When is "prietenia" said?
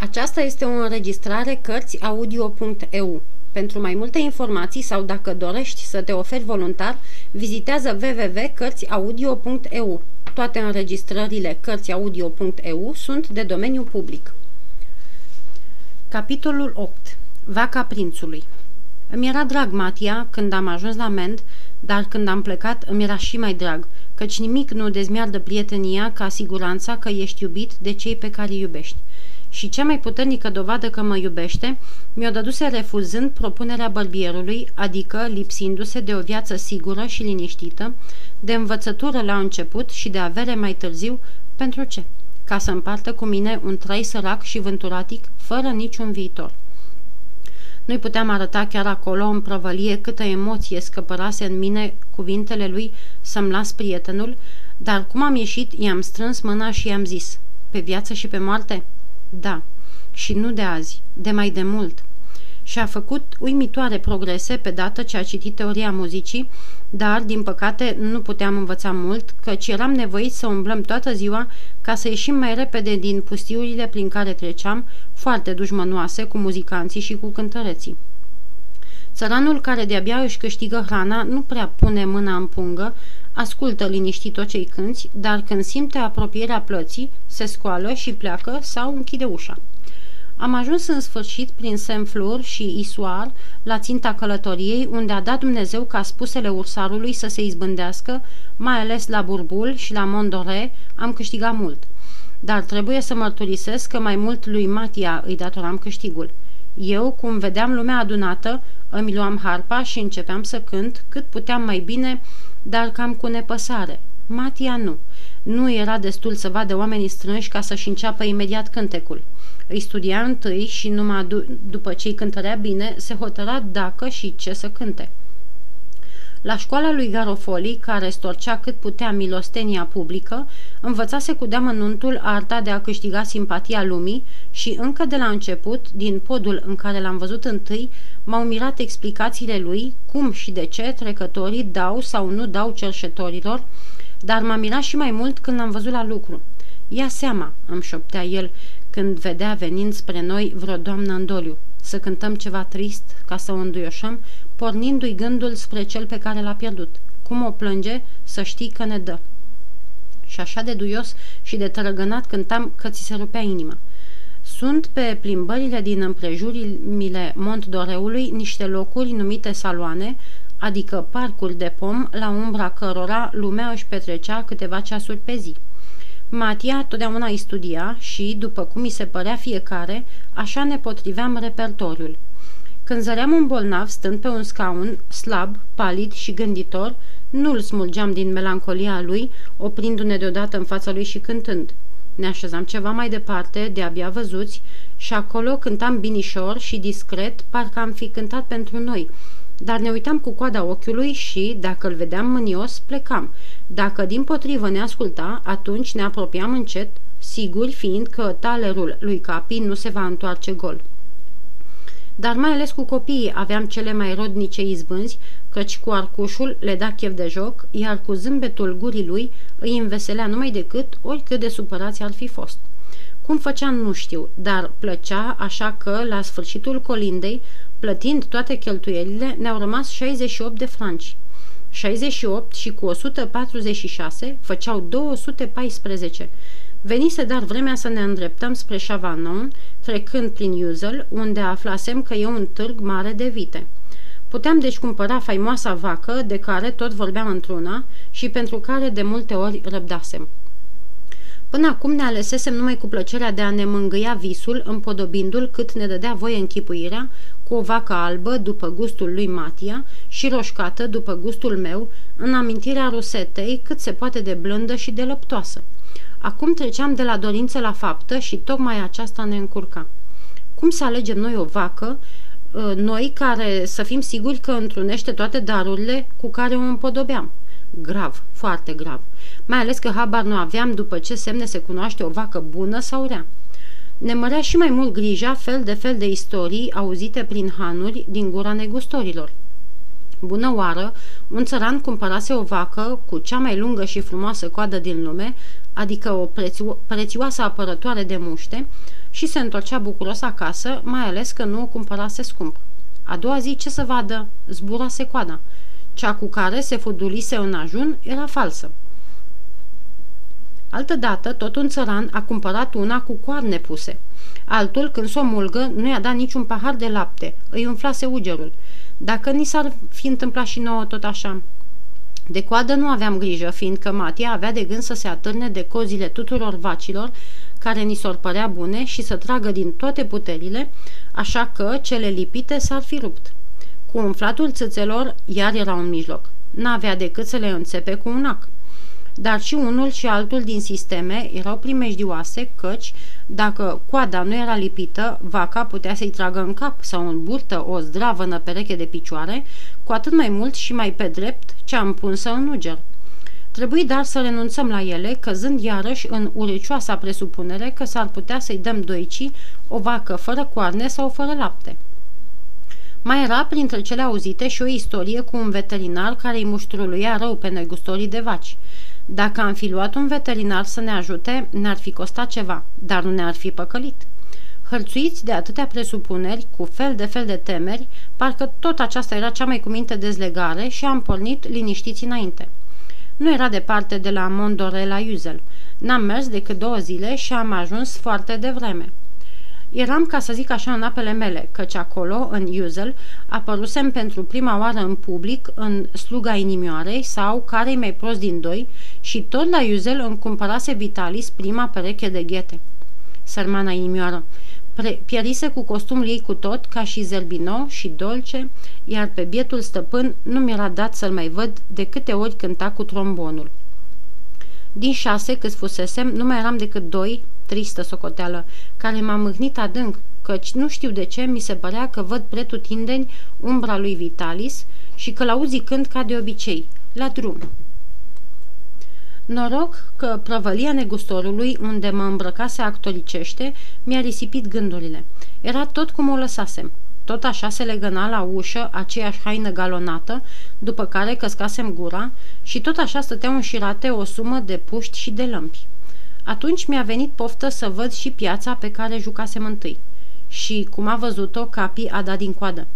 25.38-26.12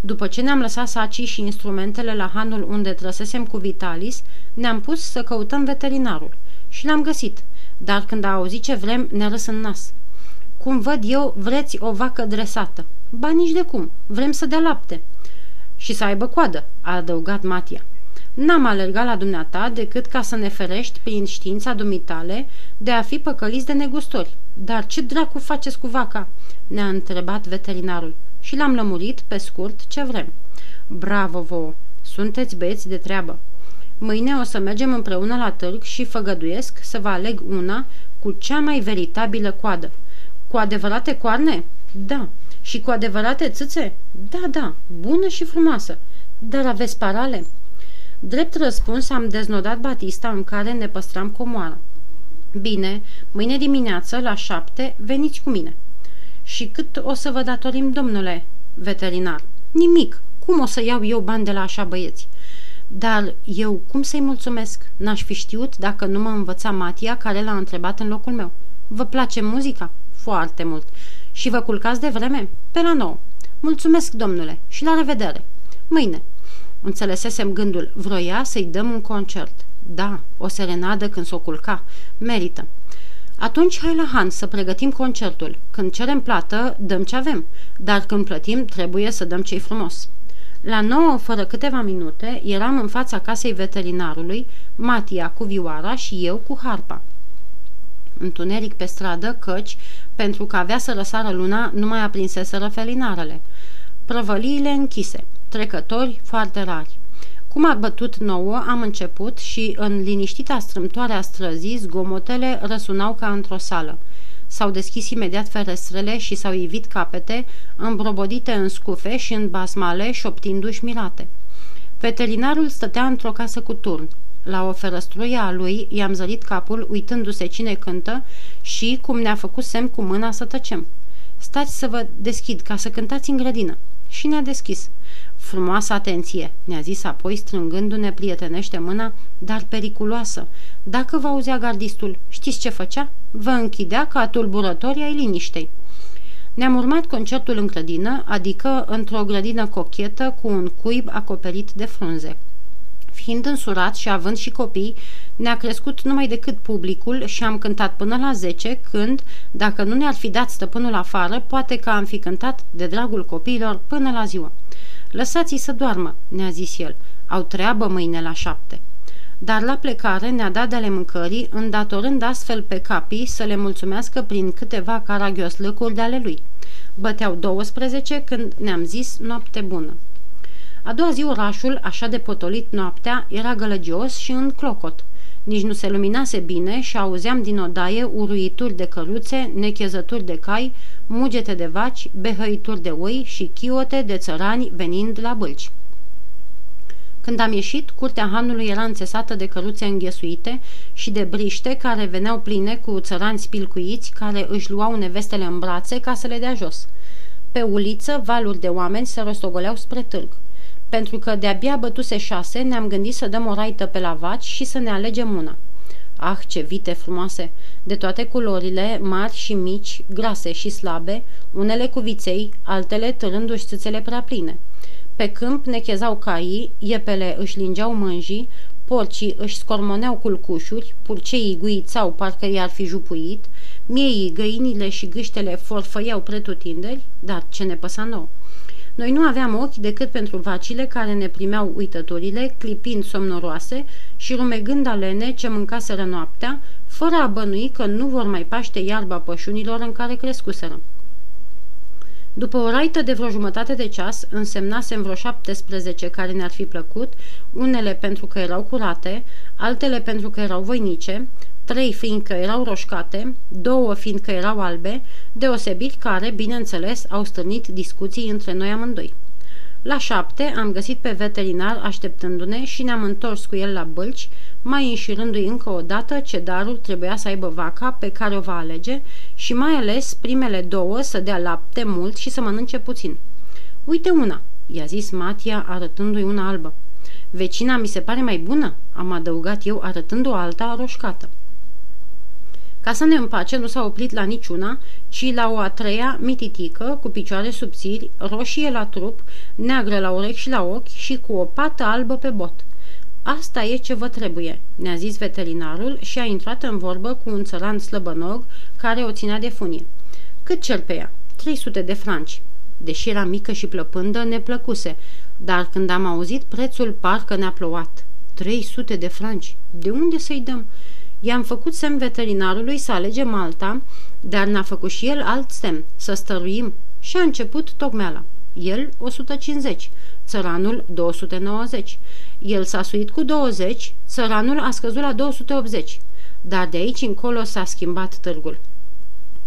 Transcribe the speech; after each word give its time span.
După 0.00 0.26
ce 0.26 0.40
ne-am 0.40 0.60
lăsat 0.60 0.88
sacii 0.88 1.24
și 1.24 1.40
instrumentele 1.40 2.14
la 2.14 2.30
hanul 2.34 2.66
unde 2.68 2.92
trăsesem 2.92 3.44
cu 3.46 3.56
Vitalis, 3.56 4.22
ne-am 4.54 4.80
pus 4.80 5.10
să 5.10 5.22
căutăm 5.22 5.64
veterinarul. 5.64 6.30
Și 6.68 6.86
l-am 6.86 7.02
găsit, 7.02 7.42
dar 7.76 8.04
când 8.04 8.24
a 8.24 8.32
auzit 8.32 8.62
ce 8.62 8.74
vrem, 8.74 9.08
ne-a 9.12 9.28
râs 9.28 9.46
în 9.46 9.60
nas. 9.60 9.92
Cum 10.56 10.80
văd 10.80 11.00
eu, 11.02 11.34
vreți 11.38 11.76
o 11.80 11.92
vacă 11.92 12.22
dresată. 12.22 12.84
Ba 13.10 13.30
nici 13.30 13.52
de 13.52 13.62
cum, 13.62 13.90
vrem 14.06 14.32
să 14.32 14.46
dea 14.46 14.60
lapte. 14.60 15.00
Și 15.76 15.92
să 15.92 16.04
aibă 16.04 16.26
coadă, 16.26 16.64
a 16.80 16.94
adăugat 16.94 17.42
Matia. 17.42 17.82
N-am 18.36 18.66
alergat 18.66 19.04
la 19.04 19.16
dumneata 19.16 19.70
decât 19.74 20.06
ca 20.06 20.22
să 20.22 20.36
ne 20.36 20.48
ferești 20.48 21.00
prin 21.02 21.24
știința 21.24 21.72
dumitale 21.72 22.46
de 22.76 22.90
a 22.90 23.02
fi 23.02 23.18
păcăliți 23.18 23.66
de 23.66 23.72
negustori. 23.72 24.34
Dar 24.54 24.86
ce 24.86 25.00
dracu 25.00 25.38
faceți 25.38 25.78
cu 25.78 25.86
vaca?" 25.86 26.28
ne-a 26.66 26.88
întrebat 26.88 27.46
veterinarul 27.46 28.14
și 28.40 28.56
l-am 28.56 28.74
lămurit 28.74 29.20
pe 29.20 29.38
scurt 29.38 29.86
ce 29.86 30.02
vrem. 30.02 30.32
Bravo 30.86 31.40
vouă! 31.40 31.74
Sunteți 32.02 32.56
băieți 32.56 32.88
de 32.88 32.96
treabă! 32.96 33.38
Mâine 33.98 34.34
o 34.40 34.42
să 34.42 34.58
mergem 34.58 34.94
împreună 34.94 35.36
la 35.36 35.50
târg 35.50 35.82
și 35.82 36.04
făgăduiesc 36.04 36.78
să 36.82 36.98
vă 36.98 37.08
aleg 37.08 37.40
una 37.48 37.86
cu 38.18 38.32
cea 38.32 38.58
mai 38.58 38.80
veritabilă 38.80 39.50
coadă. 39.60 39.90
Cu 40.46 40.56
adevărate 40.56 41.16
coarne? 41.16 41.64
Da. 41.92 42.28
Și 42.60 42.80
cu 42.80 42.90
adevărate 42.90 43.48
țâțe? 43.48 43.92
Da, 44.30 44.42
da, 44.50 44.74
bună 45.00 45.28
și 45.28 45.44
frumoasă. 45.44 45.98
Dar 46.38 46.66
aveți 46.66 46.98
parale? 46.98 47.46
Drept 48.28 48.54
răspuns 48.54 49.10
am 49.10 49.28
deznodat 49.28 49.78
Batista 49.78 50.28
în 50.28 50.44
care 50.44 50.72
ne 50.72 50.88
păstram 50.88 51.30
comoara. 51.30 51.78
Bine, 52.60 53.02
mâine 53.30 53.56
dimineață, 53.56 54.20
la 54.20 54.34
șapte, 54.34 54.94
veniți 54.98 55.42
cu 55.42 55.50
mine. 55.50 55.76
Și 56.42 56.66
cât 56.66 57.00
o 57.02 57.14
să 57.14 57.30
vă 57.30 57.42
datorim, 57.42 57.92
domnule 57.92 58.44
veterinar? 58.74 59.42
Nimic. 59.70 60.22
Cum 60.46 60.60
o 60.60 60.66
să 60.66 60.82
iau 60.82 61.04
eu 61.04 61.20
bani 61.20 61.44
de 61.44 61.52
la 61.52 61.62
așa 61.62 61.84
băieți? 61.84 62.28
Dar 62.86 63.34
eu 63.44 63.80
cum 63.90 64.02
să-i 64.02 64.20
mulțumesc? 64.20 64.90
N-aș 64.96 65.24
fi 65.24 65.34
știut 65.34 65.76
dacă 65.76 66.06
nu 66.06 66.20
mă 66.20 66.28
învăța 66.28 66.70
Matia 66.70 67.16
care 67.16 67.42
l-a 67.42 67.56
întrebat 67.56 68.00
în 68.00 68.08
locul 68.08 68.32
meu. 68.32 68.50
Vă 68.86 69.04
place 69.04 69.40
muzica? 69.40 69.90
Foarte 70.14 70.64
mult. 70.64 70.86
Și 71.32 71.48
vă 71.48 71.60
culcați 71.60 72.00
de 72.00 72.08
vreme? 72.08 72.48
Pe 72.70 72.80
la 72.80 72.92
nouă. 72.92 73.18
Mulțumesc, 73.60 74.12
domnule, 74.12 74.58
și 74.68 74.84
la 74.84 74.94
revedere. 74.94 75.44
Mâine. 75.88 76.22
Înțelesesem 76.86 77.52
gândul, 77.52 77.90
vroia 77.94 78.44
să-i 78.44 78.64
dăm 78.64 78.90
un 78.90 79.00
concert. 79.00 79.64
Da, 79.94 80.20
o 80.36 80.48
serenadă 80.48 81.08
când 81.08 81.26
s-o 81.26 81.38
culca. 81.38 81.82
Merită. 82.18 82.66
Atunci 83.38 83.78
hai 83.78 83.94
la 83.96 84.08
Han 84.12 84.30
să 84.30 84.46
pregătim 84.46 84.90
concertul. 84.90 85.58
Când 85.70 85.92
cerem 85.92 86.20
plată, 86.20 86.76
dăm 86.80 87.02
ce 87.02 87.16
avem, 87.16 87.44
dar 87.78 88.00
când 88.00 88.24
plătim, 88.24 88.64
trebuie 88.64 89.10
să 89.10 89.24
dăm 89.24 89.42
ce 89.42 89.58
frumos. 89.58 90.08
La 90.60 90.80
nouă, 90.80 91.16
fără 91.16 91.44
câteva 91.44 91.80
minute, 91.80 92.42
eram 92.44 92.80
în 92.80 92.88
fața 92.88 93.18
casei 93.18 93.52
veterinarului, 93.52 94.46
Matia 94.74 95.30
cu 95.30 95.44
vioara 95.44 95.94
și 95.94 96.26
eu 96.26 96.36
cu 96.36 96.58
harpa. 96.62 97.02
Întuneric 98.18 98.74
pe 98.74 98.84
stradă, 98.84 99.36
căci, 99.38 99.76
pentru 100.14 100.44
că 100.44 100.56
avea 100.56 100.78
să 100.78 100.92
răsară 100.92 101.30
luna, 101.30 101.70
nu 101.74 101.86
mai 101.86 102.02
aprinseseră 102.02 102.68
felinarele. 102.68 103.40
Prăvăliile 104.04 104.68
închise, 104.68 105.24
trecători 105.48 106.20
foarte 106.22 106.62
rari. 106.62 106.98
Cum 107.48 107.70
a 107.70 107.74
bătut 107.74 108.16
nouă, 108.16 108.64
am 108.68 108.82
început 108.82 109.38
și, 109.38 109.74
în 109.76 110.02
liniștita 110.02 110.58
strâmtoare 110.58 111.12
a 111.12 111.20
străzii, 111.20 111.76
zgomotele 111.76 112.60
răsunau 112.62 113.14
ca 113.14 113.30
într-o 113.30 113.58
sală. 113.58 113.98
S-au 114.46 114.70
deschis 114.70 115.10
imediat 115.10 115.48
ferestrele 115.48 116.18
și 116.18 116.34
s-au 116.34 116.52
ivit 116.52 116.86
capete, 116.86 117.46
îmbrobodite 117.76 118.52
în 118.52 118.68
scufe 118.68 119.16
și 119.16 119.34
în 119.34 119.50
basmale, 119.50 120.12
șoptindu-și 120.12 120.84
mirate. 120.84 121.26
Veterinarul 122.00 122.68
stătea 122.68 123.04
într-o 123.04 123.32
casă 123.32 123.60
cu 123.60 123.72
turn. 123.72 124.08
La 124.42 124.68
o 124.68 124.72
ferăstruie 124.72 125.36
a 125.36 125.52
lui 125.52 125.86
i-am 125.90 126.12
zărit 126.12 126.42
capul 126.42 126.86
uitându-se 126.90 127.46
cine 127.46 127.74
cântă 127.74 128.24
și, 128.60 128.98
cum 129.02 129.20
ne-a 129.20 129.34
făcut 129.34 129.64
semn 129.64 129.88
cu 129.88 130.02
mâna, 130.02 130.30
să 130.30 130.44
tăcem. 130.44 130.86
Stați 131.38 131.78
să 131.78 131.88
vă 131.88 132.06
deschid 132.16 132.60
ca 132.60 132.76
să 132.76 132.90
cântați 132.90 133.30
în 133.30 133.36
grădină. 133.36 133.76
Și 134.08 134.26
ne-a 134.26 134.40
deschis. 134.40 134.90
Frumoasă 135.46 135.92
atenție, 135.92 136.52
ne-a 136.64 136.80
zis 136.80 137.04
apoi 137.04 137.36
strângându-ne 137.36 138.12
prietenește 138.12 138.78
mâna, 138.78 139.12
dar 139.38 139.64
periculoasă. 139.68 140.46
Dacă 140.82 141.18
vă 141.18 141.26
auzea 141.26 141.58
gardistul, 141.58 142.18
știți 142.28 142.58
ce 142.58 142.68
făcea? 142.68 143.10
Vă 143.30 143.50
închidea 143.50 144.06
ca 144.06 144.28
tulburătorii 144.28 145.02
ai 145.02 145.14
liniștei. 145.14 145.68
Ne-am 146.54 146.76
urmat 146.76 147.06
concertul 147.06 147.58
în 147.58 147.66
grădină, 147.66 148.24
adică 148.26 148.84
într-o 148.88 149.24
grădină 149.24 149.66
cochetă 149.66 150.36
cu 150.42 150.48
un 150.48 150.66
cuib 150.82 151.08
acoperit 151.12 151.70
de 151.72 151.84
frunze. 151.84 152.36
Fiind 153.12 153.46
însurat 153.46 153.96
și 153.96 154.08
având 154.08 154.36
și 154.36 154.50
copii, 154.50 154.94
ne-a 155.36 155.56
crescut 155.56 156.02
numai 156.02 156.26
decât 156.26 156.56
publicul 156.56 157.24
și 157.24 157.44
am 157.44 157.58
cântat 157.58 157.96
până 157.96 158.16
la 158.16 158.32
10, 158.32 158.80
când, 158.90 159.22
dacă 159.50 159.82
nu 159.82 159.94
ne-ar 159.94 160.14
fi 160.14 160.28
dat 160.28 160.50
stăpânul 160.50 160.94
afară, 160.94 161.44
poate 161.46 161.76
că 161.76 161.90
am 161.90 162.04
fi 162.04 162.18
cântat 162.18 162.64
de 162.70 162.86
dragul 162.86 163.24
copiilor 163.24 163.80
până 163.86 164.10
la 164.10 164.24
ziua. 164.24 164.52
Lăsați-i 165.10 165.58
să 165.58 165.72
doarmă, 165.72 166.14
ne-a 166.28 166.50
zis 166.50 166.78
el. 166.78 166.94
Au 167.26 167.42
treabă 167.42 167.86
mâine 167.86 168.20
la 168.22 168.32
șapte. 168.32 168.80
Dar 169.38 169.62
la 169.62 169.76
plecare 169.76 170.30
ne-a 170.30 170.50
dat 170.50 170.68
de 170.68 170.76
ale 170.76 170.88
mâncării, 170.88 171.48
îndatorând 171.50 172.22
astfel 172.22 172.62
pe 172.62 172.80
capii 172.80 173.26
să 173.26 173.42
le 173.44 173.56
mulțumească 173.56 174.22
prin 174.22 174.52
câteva 174.52 175.00
caragioslăcuri 175.00 175.94
de 175.94 176.00
ale 176.00 176.20
lui. 176.22 176.42
Băteau 176.94 177.34
12 177.34 178.22
când 178.24 178.52
ne-am 178.60 178.84
zis 178.84 179.18
noapte 179.18 179.60
bună. 179.60 179.96
A 180.82 180.92
doua 180.92 181.10
zi 181.10 181.24
orașul, 181.24 181.78
așa 181.82 182.06
de 182.06 182.18
potolit 182.18 182.66
noaptea, 182.70 183.26
era 183.28 183.54
gălăgios 183.54 184.16
și 184.16 184.30
în 184.30 184.50
clocot. 184.50 185.04
Nici 185.46 185.62
nu 185.62 185.72
se 185.72 185.88
luminase 185.88 186.38
bine 186.38 186.80
și 186.80 186.96
auzeam 186.96 187.42
din 187.42 187.58
odaie 187.58 188.04
uruituri 188.04 188.76
de 188.76 188.84
căruțe, 188.84 189.50
nechezături 189.54 190.24
de 190.24 190.38
cai, 190.38 190.72
mugete 191.06 191.54
de 191.54 191.66
vaci, 191.66 192.10
behăituri 192.20 192.82
de 192.82 192.90
oi 192.90 193.22
și 193.26 193.50
chiote 193.54 194.02
de 194.02 194.16
țărani 194.16 194.72
venind 194.74 195.18
la 195.22 195.34
bălci. 195.34 195.70
Când 197.20 197.40
am 197.40 197.52
ieșit, 197.52 197.90
curtea 197.90 198.28
hanului 198.32 198.66
era 198.66 198.82
înțesată 198.82 199.34
de 199.34 199.46
căruțe 199.46 199.84
înghesuite 199.84 200.60
și 200.92 201.10
de 201.10 201.22
briște 201.22 201.76
care 201.76 202.04
veneau 202.04 202.40
pline 202.40 202.76
cu 202.76 203.00
țărani 203.00 203.38
spilcuiți 203.38 204.10
care 204.10 204.46
își 204.48 204.70
luau 204.70 204.96
nevestele 204.96 205.44
în 205.44 205.58
brațe 205.58 206.00
ca 206.00 206.14
să 206.14 206.26
le 206.26 206.38
dea 206.38 206.54
jos. 206.54 206.88
Pe 207.52 207.62
uliță, 207.62 208.22
valuri 208.24 208.60
de 208.60 208.68
oameni 208.68 209.06
se 209.06 209.20
rostogoleau 209.20 209.76
spre 209.76 210.02
târg. 210.02 210.28
Pentru 210.88 211.18
că 211.18 211.36
de-abia 211.36 211.76
bătuse 211.76 212.18
șase, 212.18 212.58
ne-am 212.58 212.88
gândit 212.88 213.14
să 213.14 213.28
dăm 213.28 213.46
o 213.46 213.54
raită 213.54 213.86
pe 213.86 213.98
la 213.98 214.16
vaci 214.20 214.44
și 214.44 214.64
să 214.64 214.78
ne 214.78 214.90
alegem 214.90 215.36
una. 215.36 215.56
Ah, 216.16 216.38
ce 216.46 216.60
vite 216.60 216.92
frumoase! 216.92 217.50
De 217.82 217.94
toate 217.94 218.24
culorile, 218.24 218.98
mari 219.02 219.34
și 219.34 219.54
mici, 219.54 220.04
grase 220.12 220.52
și 220.52 220.68
slabe, 220.68 221.22
unele 221.52 221.86
cu 221.86 222.00
viței, 222.00 222.50
altele 222.62 223.12
târându-și 223.12 223.64
țâțele 223.64 224.00
prea 224.00 224.22
pline. 224.22 224.58
Pe 225.16 225.28
câmp 225.28 225.66
nechezau 225.66 226.16
caii, 226.16 226.70
iepele 226.78 227.36
își 227.38 227.58
lingeau 227.58 227.94
mânjii, 227.94 228.48
porcii 228.84 229.34
își 229.38 229.56
scormoneau 229.56 230.14
culcușuri, 230.14 230.94
purceii 231.02 231.58
guițau 231.60 232.12
parcă 232.12 232.46
i-ar 232.46 232.68
fi 232.68 232.84
jupuit, 232.84 233.44
mieii, 233.86 234.32
găinile 234.32 234.88
și 234.88 235.08
gâștele 235.08 235.56
forfăiau 235.56 236.20
pretutinderi, 236.20 237.00
dar 237.18 237.44
ce 237.48 237.64
ne 237.64 237.74
păsa 237.74 238.04
nou? 238.04 238.28
Noi 238.96 239.10
nu 239.10 239.20
aveam 239.20 239.54
ochi 239.54 239.74
decât 239.74 240.10
pentru 240.10 240.36
vacile 240.36 240.86
care 240.86 241.12
ne 241.12 241.28
primeau 241.28 241.72
uitătorile, 241.76 242.54
clipind 242.58 243.04
somnoroase 243.04 243.84
și 244.16 244.34
rumegând 244.34 244.86
alene 244.86 245.32
ce 245.32 245.48
mâncaseră 245.48 246.04
noaptea, 246.04 246.60
fără 246.86 247.14
a 247.14 247.26
bănui 247.26 247.70
că 247.74 247.86
nu 247.86 248.06
vor 248.06 248.22
mai 248.22 248.42
paște 248.42 248.78
iarba 248.78 249.18
pășunilor 249.18 249.80
în 249.80 249.92
care 249.92 250.14
crescuseră. 250.14 250.80
După 252.32 252.56
o 252.56 252.70
raită 252.70 253.02
de 253.02 253.12
vreo 253.12 253.28
jumătate 253.28 253.74
de 253.74 253.88
ceas, 253.88 254.26
însemnasem 254.30 255.02
vreo 255.02 255.14
17 255.14 256.08
care 256.10 256.32
ne-ar 256.32 256.50
fi 256.50 256.64
plăcut, 256.64 257.12
unele 257.52 257.94
pentru 257.94 258.26
că 258.26 258.38
erau 258.38 258.62
curate, 258.62 259.24
altele 259.56 260.00
pentru 260.00 260.30
că 260.30 260.40
erau 260.40 260.62
voinice, 260.62 261.28
trei 261.66 261.92
fiindcă 261.92 262.32
erau 262.32 262.64
roșcate, 262.64 263.34
două 263.48 263.94
fiindcă 263.94 264.30
erau 264.30 264.60
albe, 264.60 265.02
deosebiri 265.32 265.96
care, 265.98 266.30
bineînțeles, 266.30 267.04
au 267.08 267.24
stârnit 267.24 267.66
discuții 267.66 268.30
între 268.30 268.52
noi 268.52 268.68
amândoi. 268.68 269.14
La 269.82 269.98
șapte 269.98 270.42
am 270.42 270.72
găsit 270.72 270.98
pe 270.98 271.10
veterinar 271.10 271.80
așteptându-ne 271.82 272.64
și 272.64 272.82
ne-am 272.82 273.02
întors 273.02 273.46
cu 273.46 273.56
el 273.56 273.72
la 273.72 273.82
bălci, 273.82 274.28
mai 274.62 274.88
înșirându-i 274.88 275.46
încă 275.46 275.70
o 275.70 275.80
dată 275.80 276.20
ce 276.20 276.38
darul 276.38 276.76
trebuia 276.76 277.16
să 277.16 277.28
aibă 277.28 277.48
vaca 277.48 277.90
pe 277.90 278.10
care 278.10 278.36
o 278.36 278.40
va 278.40 278.58
alege 278.58 279.02
și 279.34 279.52
mai 279.52 279.72
ales 279.72 280.14
primele 280.14 280.60
două 280.60 281.00
să 281.00 281.20
dea 281.20 281.38
lapte 281.38 281.84
mult 281.84 282.16
și 282.16 282.30
să 282.30 282.40
mănânce 282.40 282.78
puțin. 282.78 283.16
Uite 283.84 284.10
una, 284.10 284.40
i-a 284.66 284.84
zis 284.84 285.10
Matia 285.10 285.64
arătându-i 285.68 286.22
una 286.22 286.48
albă. 286.48 286.72
Vecina 287.30 287.76
mi 287.76 287.86
se 287.86 288.00
pare 288.00 288.22
mai 288.22 288.38
bună, 288.38 288.74
am 288.92 289.12
adăugat 289.12 289.66
eu 289.66 289.80
arătând 289.82 290.26
o 290.26 290.34
alta 290.34 290.76
roșcată. 290.78 291.28
Ca 292.86 292.92
să 292.92 293.04
ne 293.04 293.14
împace, 293.14 293.56
nu 293.56 293.66
s-a 293.66 293.84
oprit 293.84 294.12
la 294.12 294.22
niciuna, 294.22 294.78
ci 295.08 295.32
la 295.34 295.50
o 295.50 295.58
a 295.58 295.68
treia 295.68 296.18
mititică, 296.20 296.98
cu 297.02 297.08
picioare 297.08 297.50
subțiri, 297.50 298.10
roșie 298.16 298.70
la 298.70 298.86
trup, 298.86 299.24
neagră 299.54 299.98
la 299.98 300.10
urechi 300.10 300.38
și 300.38 300.48
la 300.48 300.62
ochi 300.62 300.88
și 300.88 301.16
cu 301.16 301.32
o 301.32 301.44
pată 301.44 301.82
albă 301.82 302.16
pe 302.16 302.30
bot. 302.30 302.64
Asta 303.22 303.62
e 303.62 303.76
ce 303.76 303.94
vă 303.94 304.08
trebuie, 304.08 304.60
ne-a 304.74 304.94
zis 304.94 305.18
veterinarul 305.18 305.98
și 306.00 306.18
a 306.18 306.24
intrat 306.24 306.62
în 306.62 306.78
vorbă 306.78 307.14
cu 307.24 307.30
un 307.30 307.44
țăran 307.44 307.78
slăbănog 307.78 308.44
care 308.76 309.02
o 309.02 309.12
ținea 309.12 309.38
de 309.38 309.48
funie. 309.48 309.86
Cât 310.42 310.60
cer 310.60 310.80
pe 310.80 310.94
ea? 310.94 311.12
300 311.36 311.82
de 311.82 311.94
franci. 311.94 312.42
Deși 312.76 313.08
era 313.08 313.24
mică 313.24 313.52
și 313.52 313.66
plăpândă, 313.66 314.24
ne 314.24 314.40
plăcuse, 314.40 314.96
dar 315.36 315.68
când 315.72 315.90
am 315.90 316.06
auzit 316.06 316.42
prețul, 316.42 316.96
parcă 317.00 317.36
ne-a 317.36 317.52
plouat. 317.52 318.04
300 318.34 318.96
de 318.96 319.08
franci. 319.08 319.56
De 319.70 319.90
unde 319.90 320.18
să-i 320.18 320.40
dăm? 320.40 320.66
I-am 321.20 321.42
făcut 321.42 321.74
semn 321.74 321.98
veterinarului 321.98 322.78
să 322.78 322.92
alegem 322.92 323.34
alta, 323.34 323.80
dar 324.20 324.46
n-a 324.46 324.62
făcut 324.62 324.90
și 324.90 325.08
el 325.08 325.22
alt 325.22 325.50
semn, 325.50 325.84
să 325.96 326.14
stăruim. 326.14 326.74
Și 327.00 327.16
a 327.16 327.20
început 327.20 327.72
tocmeala. 327.72 328.22
El 328.52 328.88
150, 328.98 329.90
țăranul 330.26 330.84
290. 330.86 331.98
El 332.38 332.64
s-a 332.64 332.82
suit 332.82 333.10
cu 333.10 333.22
20, 333.22 333.94
țăranul 334.06 334.58
a 334.58 334.70
scăzut 334.70 335.02
la 335.02 335.12
280. 335.12 336.00
Dar 336.40 336.68
de 336.68 336.76
aici 336.76 337.02
încolo 337.02 337.44
s-a 337.44 337.64
schimbat 337.64 338.14
târgul. 338.14 338.58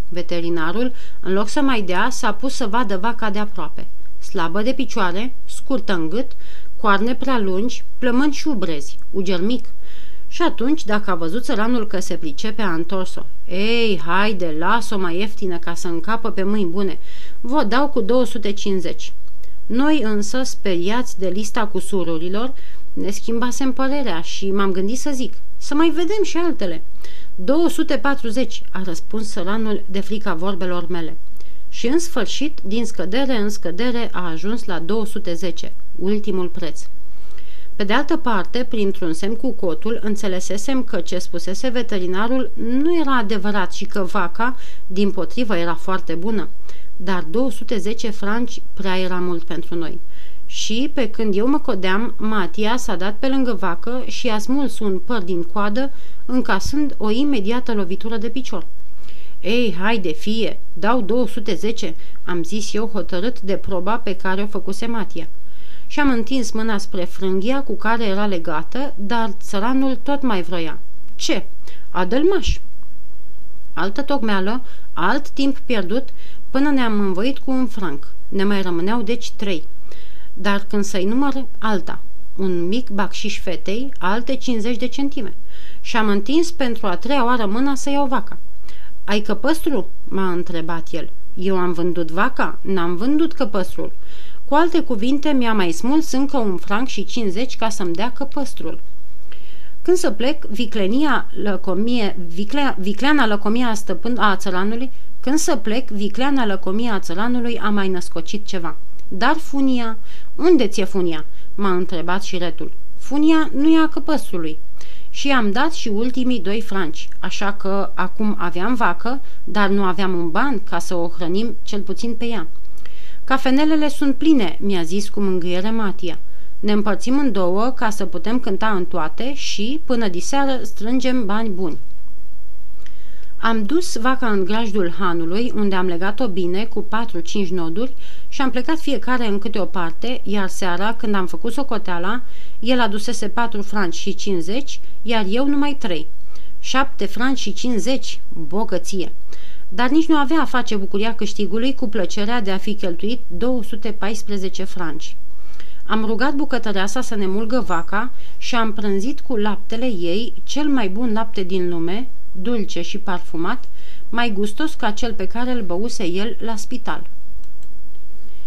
Veterinarul, 0.10 0.92
în 1.20 1.34
loc 1.34 1.48
să 1.48 1.62
mai 1.62 1.82
dea, 1.82 2.10
s-a 2.10 2.34
pus 2.34 2.54
să 2.54 2.68
vadă 2.68 2.98
vaca 2.98 3.30
de 3.30 3.40
aproape. 3.40 3.88
Slabă 4.20 4.62
de 4.62 4.74
picioare, 4.74 5.34
scurtă 5.46 5.94
în 5.94 6.10
gât, 6.10 6.32
coarne 6.78 7.16
prea 7.16 7.40
lungi, 7.40 7.84
plămâni 7.98 8.34
și 8.34 8.48
ubrezi, 8.48 8.98
uger 9.12 9.42
mic, 9.42 9.66
și 10.32 10.42
atunci, 10.42 10.86
dacă 10.86 11.12
a 11.12 11.16
văzut 11.16 11.44
țăranul 11.44 11.88
că 11.88 12.00
se 12.00 12.16
pricepe, 12.16 12.62
a 12.62 12.74
întors-o. 12.74 13.22
Ei, 13.48 14.02
haide, 14.06 14.56
las-o 14.60 14.98
mai 14.98 15.20
ieftină 15.20 15.58
ca 15.58 15.74
să 15.74 15.88
încapă 15.88 16.32
pe 16.32 16.44
mâini 16.44 16.70
bune. 16.70 17.00
Vă 17.42 17.64
dau 17.64 17.90
cu 17.90 18.02
250. 18.02 19.14
Noi 19.66 20.02
însă, 20.04 20.44
speriați 20.44 21.20
de 21.20 21.28
lista 21.28 21.68
cu 21.68 21.80
sururilor, 21.80 22.54
ne 22.94 23.10
schimbasem 23.10 23.74
părerea 23.74 24.22
și 24.22 24.52
m-am 24.52 24.72
gândit 24.72 25.00
să 25.00 25.12
zic, 25.14 25.34
să 25.58 25.74
mai 25.74 25.90
vedem 25.90 26.24
și 26.24 26.38
altele. 26.38 26.82
240, 27.36 28.62
a 28.72 28.82
răspuns 28.84 29.30
săranul 29.30 29.84
de 29.86 30.00
frica 30.00 30.34
vorbelor 30.34 30.88
mele. 30.88 31.18
Și 31.70 31.88
în 31.88 32.00
sfârșit, 32.00 32.60
din 32.64 32.86
scădere 32.86 33.38
în 33.38 33.50
scădere, 33.50 34.10
a 34.12 34.30
ajuns 34.30 34.66
la 34.66 34.80
210, 34.80 35.74
ultimul 35.96 36.48
preț. 36.48 36.82
Pe 37.80 37.86
de 37.86 37.94
altă 37.94 38.18
parte, 38.18 38.66
printr-un 38.70 39.14
semn 39.14 39.36
cu 39.36 39.52
cotul, 39.52 40.00
înțelesesem 40.02 40.84
că 40.84 41.00
ce 41.00 41.18
spusese 41.18 41.68
veterinarul 41.68 42.52
nu 42.54 43.00
era 43.00 43.18
adevărat 43.18 43.74
și 43.74 43.86
că 43.86 44.04
vaca, 44.04 44.56
din 44.88 45.12
potrivă, 45.12 45.56
era 45.56 45.76
foarte 45.76 46.14
bună. 46.14 46.48
Dar 46.96 47.24
210 47.30 48.10
franci 48.10 48.62
prea 48.74 49.00
era 49.00 49.16
mult 49.16 49.44
pentru 49.44 49.76
noi. 49.76 50.00
Și, 50.46 50.92
pe 50.94 51.10
când 51.10 51.36
eu 51.36 51.48
mă 51.48 51.60
codeam, 51.60 52.14
Matia 52.18 52.78
s-a 52.78 52.96
dat 52.96 53.16
pe 53.20 53.28
lângă 53.28 53.54
vacă 53.54 54.04
și 54.08 54.28
a 54.28 54.38
smuls 54.38 54.80
un 54.80 55.00
păr 55.06 55.22
din 55.22 55.44
coadă, 55.44 55.92
încasând 56.26 56.96
o 56.98 57.10
imediată 57.10 57.74
lovitură 57.74 58.18
de 58.18 58.30
picior. 58.30 58.66
Ei, 59.42 59.76
haide, 59.80 60.12
fie, 60.12 60.60
dau 60.74 61.02
210, 61.02 61.96
am 62.24 62.44
zis 62.44 62.74
eu 62.74 62.90
hotărât 62.94 63.42
de 63.42 63.54
proba 63.54 63.98
pe 63.98 64.16
care 64.16 64.42
o 64.42 64.48
făcuse 64.48 64.86
Matia 64.86 65.28
și 65.92 66.00
am 66.00 66.10
întins 66.10 66.52
mâna 66.52 66.78
spre 66.78 67.04
frânghia 67.04 67.62
cu 67.62 67.74
care 67.74 68.06
era 68.06 68.26
legată, 68.26 68.94
dar 68.98 69.30
țăranul 69.42 69.96
tot 70.04 70.22
mai 70.22 70.42
vroia. 70.42 70.78
Ce? 71.16 71.46
Adălmaș! 71.92 72.60
Altă 73.74 74.02
tocmeală, 74.02 74.62
alt 74.94 75.30
timp 75.30 75.58
pierdut, 75.58 76.10
până 76.50 76.70
ne-am 76.70 77.00
învoit 77.00 77.38
cu 77.38 77.52
un 77.52 77.68
franc. 77.68 78.08
Ne 78.28 78.44
mai 78.44 78.62
rămâneau 78.62 79.02
deci 79.02 79.32
trei. 79.32 79.64
Dar 80.34 80.66
când 80.68 80.84
să-i 80.84 81.06
număr, 81.06 81.46
alta. 81.58 82.00
Un 82.36 82.68
mic 82.68 82.90
bacșiș 82.90 83.40
fetei, 83.40 83.92
alte 84.00 84.36
50 84.36 84.78
de 84.78 84.88
centime. 84.88 85.34
Și 85.82 85.98
am 85.98 86.08
întins 86.08 86.52
pentru 86.52 86.88
a 86.88 86.96
treia 86.96 87.26
oară 87.26 87.46
mâna 87.46 87.76
să 87.76 87.90
iau 87.90 88.08
vaca. 88.08 88.38
Ai 89.04 89.20
căpăstru?" 89.20 89.88
m-a 90.08 90.32
întrebat 90.32 90.88
el. 90.92 91.10
Eu 91.34 91.58
am 91.58 91.72
vândut 91.72 92.12
vaca? 92.12 92.60
N-am 92.62 92.96
vândut 92.96 93.34
căpăstrul. 93.34 93.92
Cu 94.50 94.56
alte 94.56 94.82
cuvinte, 94.82 95.30
mi-a 95.30 95.54
mai 95.54 95.72
smuls 95.72 96.12
încă 96.12 96.38
un 96.38 96.58
franc 96.58 96.88
și 96.88 97.06
50 97.06 97.56
ca 97.56 97.70
să-mi 97.70 97.94
dea 97.94 98.12
căpăstrul. 98.12 98.80
Când 99.82 99.98
să 99.98 100.12
plec, 100.12 100.46
viclenia 100.46 101.32
lăcomie, 101.44 102.18
viclea, 102.28 102.76
vicleana 102.80 103.28
lăcomia 103.28 103.74
stăpân 103.74 104.18
a 104.18 104.36
țăranului, 104.36 104.92
când 105.20 105.38
să 105.38 105.56
plec, 105.56 105.90
vicleana 105.90 106.46
lăcomia 106.46 106.94
a 106.94 107.00
țăranului 107.00 107.60
a 107.60 107.70
mai 107.70 107.88
născocit 107.88 108.46
ceva. 108.46 108.76
Dar 109.08 109.36
funia, 109.36 109.98
unde 110.36 110.68
ți-e 110.68 110.84
funia? 110.84 111.26
M-a 111.56 111.74
întrebat 111.74 112.24
și 112.24 112.38
retul. 112.38 112.72
Funia 112.98 113.50
nu 113.54 113.70
e 113.70 113.80
a 113.80 113.88
căpăstrului. 113.88 114.58
Și 115.10 115.30
am 115.30 115.52
dat 115.52 115.74
și 115.74 115.88
ultimii 115.88 116.40
doi 116.40 116.62
franci, 116.62 117.10
așa 117.20 117.54
că 117.54 117.92
acum 117.94 118.36
aveam 118.40 118.76
vacă, 118.76 119.22
dar 119.44 119.70
nu 119.70 119.84
aveam 119.84 120.14
un 120.14 120.30
ban 120.30 120.62
ca 120.64 120.80
să 120.80 120.96
o 120.96 121.08
hrănim 121.08 121.56
cel 121.64 121.82
puțin 121.82 122.14
pe 122.14 122.26
ea. 122.26 122.48
Cafenelele 123.30 123.90
sunt 123.90 124.16
pline, 124.16 124.58
mi-a 124.62 124.84
zis 124.84 125.10
cu 125.10 125.20
mângâiere 125.20 125.72
Matia. 125.72 126.20
Ne 126.60 126.72
împărțim 126.72 127.18
în 127.20 127.32
două 127.32 127.70
ca 127.70 127.90
să 127.90 128.06
putem 128.06 128.40
cânta 128.40 128.68
în 128.68 128.86
toate 128.86 129.34
și, 129.34 129.82
până 129.86 130.08
diseară, 130.08 130.60
strângem 130.64 131.26
bani 131.26 131.50
buni. 131.50 131.78
Am 133.38 133.64
dus 133.64 133.96
vaca 133.96 134.28
în 134.28 134.44
grajdul 134.44 134.94
hanului, 135.00 135.52
unde 135.56 135.76
am 135.76 135.88
legat-o 135.88 136.28
bine 136.28 136.66
cu 136.66 136.86
4-5 137.46 137.48
noduri 137.48 137.94
și 138.28 138.42
am 138.42 138.50
plecat 138.50 138.80
fiecare 138.80 139.28
în 139.28 139.40
câte 139.40 139.60
o 139.60 139.66
parte, 139.66 140.22
iar 140.24 140.48
seara, 140.48 140.94
când 140.94 141.16
am 141.16 141.28
făcut 141.28 141.54
socoteala, 141.54 142.22
el 142.60 142.80
adusese 142.80 143.28
4 143.28 143.62
franci 143.62 143.96
și 143.96 144.16
50, 144.16 144.80
iar 145.02 145.26
eu 145.30 145.48
numai 145.48 145.76
3. 145.80 146.08
7 146.60 147.06
franci 147.06 147.40
și 147.40 147.54
50, 147.54 148.20
bogăție! 148.48 149.12
Dar 149.70 149.90
nici 149.90 150.08
nu 150.08 150.16
avea 150.16 150.42
a 150.42 150.46
face 150.46 150.76
bucuria 150.76 151.16
câștigului 151.16 151.76
cu 151.76 151.88
plăcerea 151.88 152.42
de 152.42 152.52
a 152.52 152.58
fi 152.58 152.74
cheltuit 152.74 153.20
214 153.28 154.64
franci. 154.64 155.16
Am 155.86 156.06
rugat 156.06 156.34
bucătăreasa 156.34 157.02
să 157.02 157.16
ne 157.16 157.28
mulgă 157.28 157.60
vaca 157.60 158.12
și 158.38 158.56
am 158.56 158.74
prânzit 158.74 159.20
cu 159.20 159.36
laptele 159.36 159.86
ei 159.86 160.34
cel 160.44 160.68
mai 160.68 160.90
bun 160.90 161.14
lapte 161.14 161.44
din 161.44 161.70
lume, 161.70 162.10
dulce 162.32 162.82
și 162.82 162.98
parfumat, 162.98 163.66
mai 164.10 164.32
gustos 164.32 164.74
ca 164.74 164.92
cel 164.92 165.14
pe 165.14 165.26
care 165.26 165.52
îl 165.52 165.62
băuse 165.62 166.06
el 166.08 166.38
la 166.40 166.56
spital. 166.56 167.08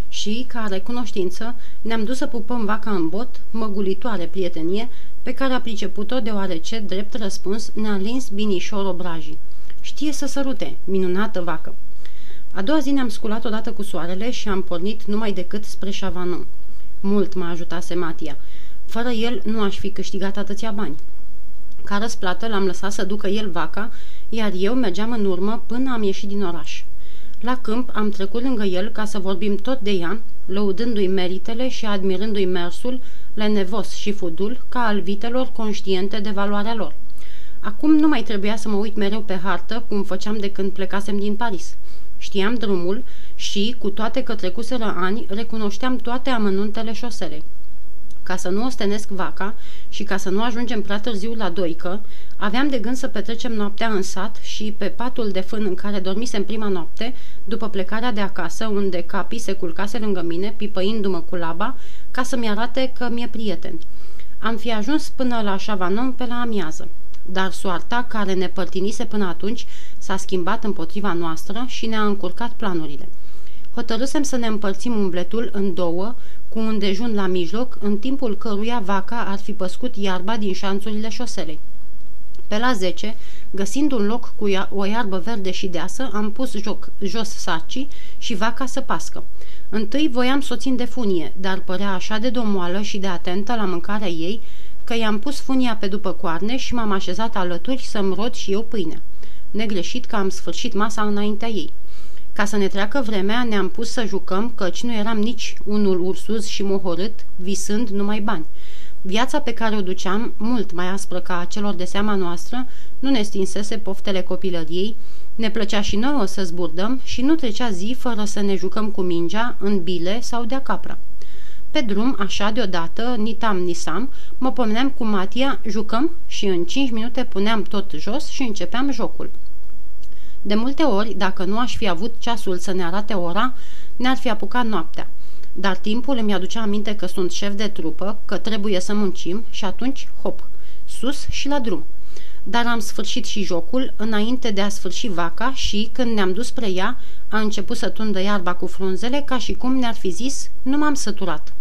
Și, 0.09 0.45
ca 0.49 0.67
recunoștință, 0.69 1.55
ne-am 1.81 2.05
dus 2.05 2.17
să 2.17 2.27
pupăm 2.27 2.65
vaca 2.65 2.91
în 2.91 3.09
bot, 3.09 3.41
măgulitoare 3.51 4.27
prietenie, 4.27 4.89
pe 5.23 5.33
care 5.33 5.53
a 5.53 5.61
priceput-o 5.61 6.21
deoarece, 6.21 6.79
drept 6.79 7.15
răspuns, 7.15 7.71
ne-a 7.75 7.97
lins 7.97 8.29
binișor 8.29 8.87
obrajii. 8.87 9.39
Știe 9.85 10.13
să 10.13 10.27
sărute, 10.27 10.77
minunată 10.85 11.41
vacă! 11.41 11.75
A 12.53 12.63
doua 12.63 12.79
zi 12.79 12.91
ne-am 12.91 13.09
sculat 13.09 13.45
odată 13.45 13.73
cu 13.73 13.83
soarele 13.83 14.31
și 14.31 14.49
am 14.49 14.63
pornit 14.63 15.05
numai 15.05 15.33
decât 15.33 15.65
spre 15.65 15.91
Chavanon. 16.01 16.47
Mult 17.01 17.35
m-a 17.35 17.51
ajutat 17.51 17.83
Sematia. 17.83 18.37
Fără 18.87 19.09
el 19.09 19.43
nu 19.45 19.63
aș 19.63 19.79
fi 19.79 19.91
câștigat 19.91 20.37
atâția 20.37 20.71
bani. 20.71 20.97
Ca 21.85 21.99
răsplată 21.99 22.49
l-am 22.49 22.65
lăsat 22.65 22.93
să 22.93 23.05
ducă 23.05 23.27
el 23.27 23.51
vaca, 23.51 23.91
iar 24.29 24.53
eu 24.57 24.75
mergeam 24.75 25.13
în 25.13 25.25
urmă 25.25 25.63
până 25.67 25.93
am 25.93 26.03
ieșit 26.03 26.29
din 26.29 26.43
oraș. 26.43 26.83
La 27.41 27.59
câmp 27.61 27.91
am 27.93 28.11
trecut 28.11 28.43
lângă 28.43 28.65
el 28.65 28.89
ca 28.89 29.05
să 29.05 29.19
vorbim 29.19 29.57
tot 29.57 29.81
de 29.81 29.91
ea, 29.91 30.21
lăudându-i 30.47 31.07
meritele 31.07 31.69
și 31.69 31.87
admirându-i 31.87 32.45
mersul, 32.45 33.01
lenevos 33.35 33.95
și 33.95 34.13
fudul, 34.13 34.65
ca 34.69 34.81
al 34.81 35.01
vitelor 35.01 35.51
conștiente 35.53 36.21
de 36.21 36.31
valoarea 36.31 36.75
lor. 36.75 36.95
Acum 37.65 37.95
nu 37.97 38.09
mai 38.09 38.23
trebuia 38.23 38.57
să 38.57 38.69
mă 38.69 38.77
uit 38.77 38.97
mereu 38.97 39.21
pe 39.21 39.41
hartă, 39.43 39.85
cum 39.89 40.03
făceam 40.03 40.39
de 40.39 40.51
când 40.51 40.71
plecasem 40.73 41.19
din 41.19 41.37
Paris. 41.37 41.75
Știam 42.19 42.55
drumul 42.55 43.05
și, 43.35 43.75
cu 43.79 43.91
toate 43.91 44.23
că 44.23 44.35
trecuseră 44.35 44.95
ani, 44.97 45.27
recunoșteam 45.29 45.97
toate 45.97 46.31
amănuntele 46.31 46.93
șoselei. 46.93 47.45
Ca 48.23 48.37
să 48.37 48.49
nu 48.49 48.65
ostenesc 48.65 49.09
vaca 49.09 49.55
și 49.89 50.03
ca 50.03 50.17
să 50.17 50.31
nu 50.31 50.43
ajungem 50.43 50.83
prea 50.83 51.01
târziu 51.01 51.35
la 51.35 51.51
doică, 51.51 52.01
aveam 52.37 52.69
de 52.69 52.79
gând 52.79 52.97
să 52.97 53.09
petrecem 53.09 53.53
noaptea 53.53 53.89
în 53.89 54.03
sat 54.03 54.37
și 54.41 54.75
pe 54.79 54.87
patul 54.87 55.29
de 55.29 55.41
fân 55.41 55.65
în 55.65 55.75
care 55.75 55.99
dormisem 55.99 56.45
prima 56.45 56.69
noapte, 56.69 57.15
după 57.45 57.69
plecarea 57.69 58.13
de 58.13 58.21
acasă, 58.21 58.67
unde 58.67 59.03
capii 59.03 59.39
se 59.39 59.53
culcase 59.53 59.99
lângă 59.99 60.23
mine, 60.23 60.55
pipăindu-mă 60.57 61.21
cu 61.21 61.35
laba, 61.35 61.77
ca 62.11 62.23
să-mi 62.23 62.49
arate 62.49 62.93
că 62.99 63.09
mi-e 63.11 63.29
prieten. 63.29 63.79
Am 64.39 64.57
fi 64.57 64.73
ajuns 64.73 65.09
până 65.09 65.41
la 65.41 65.57
Chavanon 65.67 66.13
pe 66.13 66.27
la 66.27 66.41
amiază 66.41 66.89
dar 67.27 67.53
soarta 67.53 68.05
care 68.09 68.33
ne 68.33 68.47
părtinise 68.47 69.05
până 69.05 69.27
atunci 69.27 69.67
s-a 69.99 70.17
schimbat 70.17 70.65
împotriva 70.65 71.13
noastră 71.13 71.65
și 71.67 71.87
ne-a 71.87 72.03
încurcat 72.05 72.51
planurile. 72.51 73.09
Hotărâsem 73.75 74.23
să 74.23 74.37
ne 74.37 74.47
împărțim 74.47 74.93
umbletul 74.93 75.51
în 75.53 75.75
două, 75.75 76.15
cu 76.49 76.59
un 76.59 76.79
dejun 76.79 77.15
la 77.15 77.27
mijloc, 77.27 77.77
în 77.81 77.99
timpul 77.99 78.37
căruia 78.37 78.83
vaca 78.85 79.25
ar 79.29 79.39
fi 79.39 79.53
păscut 79.53 79.97
iarba 79.97 80.37
din 80.37 80.53
șanțurile 80.53 81.09
șoselei. 81.09 81.59
Pe 82.49 82.59
la 82.59 82.73
10, 82.73 83.17
găsind 83.51 83.93
un 83.93 84.07
loc 84.07 84.35
cu 84.37 84.49
o 84.71 84.85
iarbă 84.85 85.19
verde 85.19 85.51
și 85.51 85.67
deasă, 85.67 86.11
am 86.13 86.31
pus 86.31 86.57
joc, 86.57 86.91
jos 87.01 87.29
sacii 87.29 87.89
și 88.19 88.35
vaca 88.35 88.67
să 88.67 88.81
pască. 88.81 89.25
Întâi 89.69 90.09
voiam 90.13 90.41
să 90.41 90.53
o 90.53 90.57
țin 90.57 90.77
de 90.77 90.85
funie, 90.85 91.33
dar 91.37 91.59
părea 91.59 91.93
așa 91.93 92.19
de 92.19 92.31
domoală 92.31 92.81
și 92.81 92.99
de 92.99 93.07
atentă 93.07 93.55
la 93.55 93.65
mâncarea 93.65 94.09
ei, 94.09 94.41
că 94.85 94.97
i-am 94.97 95.19
pus 95.19 95.41
funia 95.41 95.77
pe 95.77 95.87
după 95.87 96.13
coarne 96.13 96.57
și 96.57 96.75
m-am 96.75 96.91
așezat 96.91 97.37
alături 97.37 97.83
să-mi 97.83 98.15
rod 98.15 98.35
și 98.35 98.53
eu 98.53 98.63
pâine. 98.63 99.03
Negreșit 99.51 100.05
că 100.05 100.17
am 100.17 100.29
sfârșit 100.29 100.73
masa 100.75 101.03
înaintea 101.03 101.49
ei. 101.49 101.73
Ca 102.33 102.45
să 102.45 102.57
ne 102.57 102.67
treacă 102.67 103.03
vremea, 103.07 103.45
ne-am 103.45 103.69
pus 103.69 103.91
să 103.91 104.05
jucăm, 104.07 104.53
căci 104.55 104.83
nu 104.83 104.95
eram 104.95 105.19
nici 105.19 105.55
unul 105.65 106.01
ursuz 106.01 106.47
și 106.47 106.63
mohorât, 106.63 107.25
visând 107.37 107.89
numai 107.89 108.21
bani. 108.21 108.47
Viața 109.01 109.41
pe 109.41 109.53
care 109.53 109.77
o 109.77 109.81
duceam, 109.81 110.33
mult 110.37 110.73
mai 110.73 110.87
aspră 110.87 111.21
ca 111.21 111.39
a 111.39 111.45
celor 111.45 111.75
de 111.75 111.85
seama 111.85 112.15
noastră, 112.15 112.67
nu 112.99 113.11
ne 113.11 113.23
stinsese 113.23 113.77
poftele 113.77 114.21
copilăriei, 114.21 114.97
ne 115.35 115.51
plăcea 115.51 115.81
și 115.81 115.97
nouă 115.97 116.25
să 116.25 116.45
zburdăm 116.45 117.01
și 117.05 117.23
nu 117.23 117.35
trecea 117.35 117.71
zi 117.71 117.97
fără 117.99 118.25
să 118.25 118.41
ne 118.41 118.57
jucăm 118.57 118.91
cu 118.91 119.01
mingea, 119.01 119.57
în 119.59 119.83
bile 119.83 120.21
sau 120.21 120.45
de-a 120.45 120.61
capra. 120.61 120.99
Pe 121.73 121.81
drum, 121.81 122.17
așa 122.19 122.51
deodată, 122.51 123.15
ni 123.19 123.35
tam 123.35 123.59
ni 123.59 123.73
sam, 123.73 124.11
mă 124.39 124.53
pomeneam 124.53 124.91
cu 124.91 125.05
Matia, 125.05 125.61
jucăm 125.67 126.11
și 126.27 126.47
în 126.47 126.65
cinci 126.65 126.91
minute 126.91 127.25
puneam 127.25 127.63
tot 127.63 127.93
jos 127.97 128.29
și 128.29 128.43
începeam 128.43 128.91
jocul. 128.91 129.31
De 130.43 130.55
multe 130.55 130.83
ori, 130.83 131.15
dacă 131.17 131.45
nu 131.45 131.59
aș 131.59 131.77
fi 131.77 131.89
avut 131.89 132.15
ceasul 132.19 132.59
să 132.59 132.73
ne 132.73 132.85
arate 132.85 133.15
ora, 133.15 133.55
ne-ar 133.97 134.17
fi 134.17 134.31
apucat 134.31 134.67
noaptea. 134.67 135.11
Dar 135.53 135.77
timpul 135.77 136.17
îmi 136.17 136.35
aducea 136.35 136.61
aminte 136.63 136.97
că 136.97 137.07
sunt 137.07 137.31
șef 137.31 137.55
de 137.55 137.69
trupă, 137.69 138.19
că 138.25 138.37
trebuie 138.37 138.81
să 138.81 138.95
muncim 138.95 139.45
și 139.51 139.65
atunci, 139.65 140.09
hop, 140.23 140.49
sus 140.85 141.27
și 141.29 141.49
la 141.49 141.59
drum. 141.59 141.85
Dar 142.43 142.67
am 142.67 142.79
sfârșit 142.79 143.25
și 143.25 143.45
jocul 143.45 143.93
înainte 143.97 144.51
de 144.51 144.61
a 144.61 144.69
sfârși 144.69 145.09
vaca 145.09 145.53
și, 145.55 145.89
când 145.93 146.15
ne-am 146.15 146.33
dus 146.33 146.47
spre 146.47 146.71
ea, 146.71 146.99
a 147.29 147.39
început 147.39 147.77
să 147.77 147.89
tundă 147.89 148.21
iarba 148.21 148.55
cu 148.55 148.67
frunzele 148.67 149.23
ca 149.27 149.39
și 149.39 149.53
cum 149.53 149.77
ne-ar 149.77 149.95
fi 149.95 150.11
zis, 150.11 150.51
nu 150.63 150.79
m-am 150.79 150.95
săturat. 150.95 151.53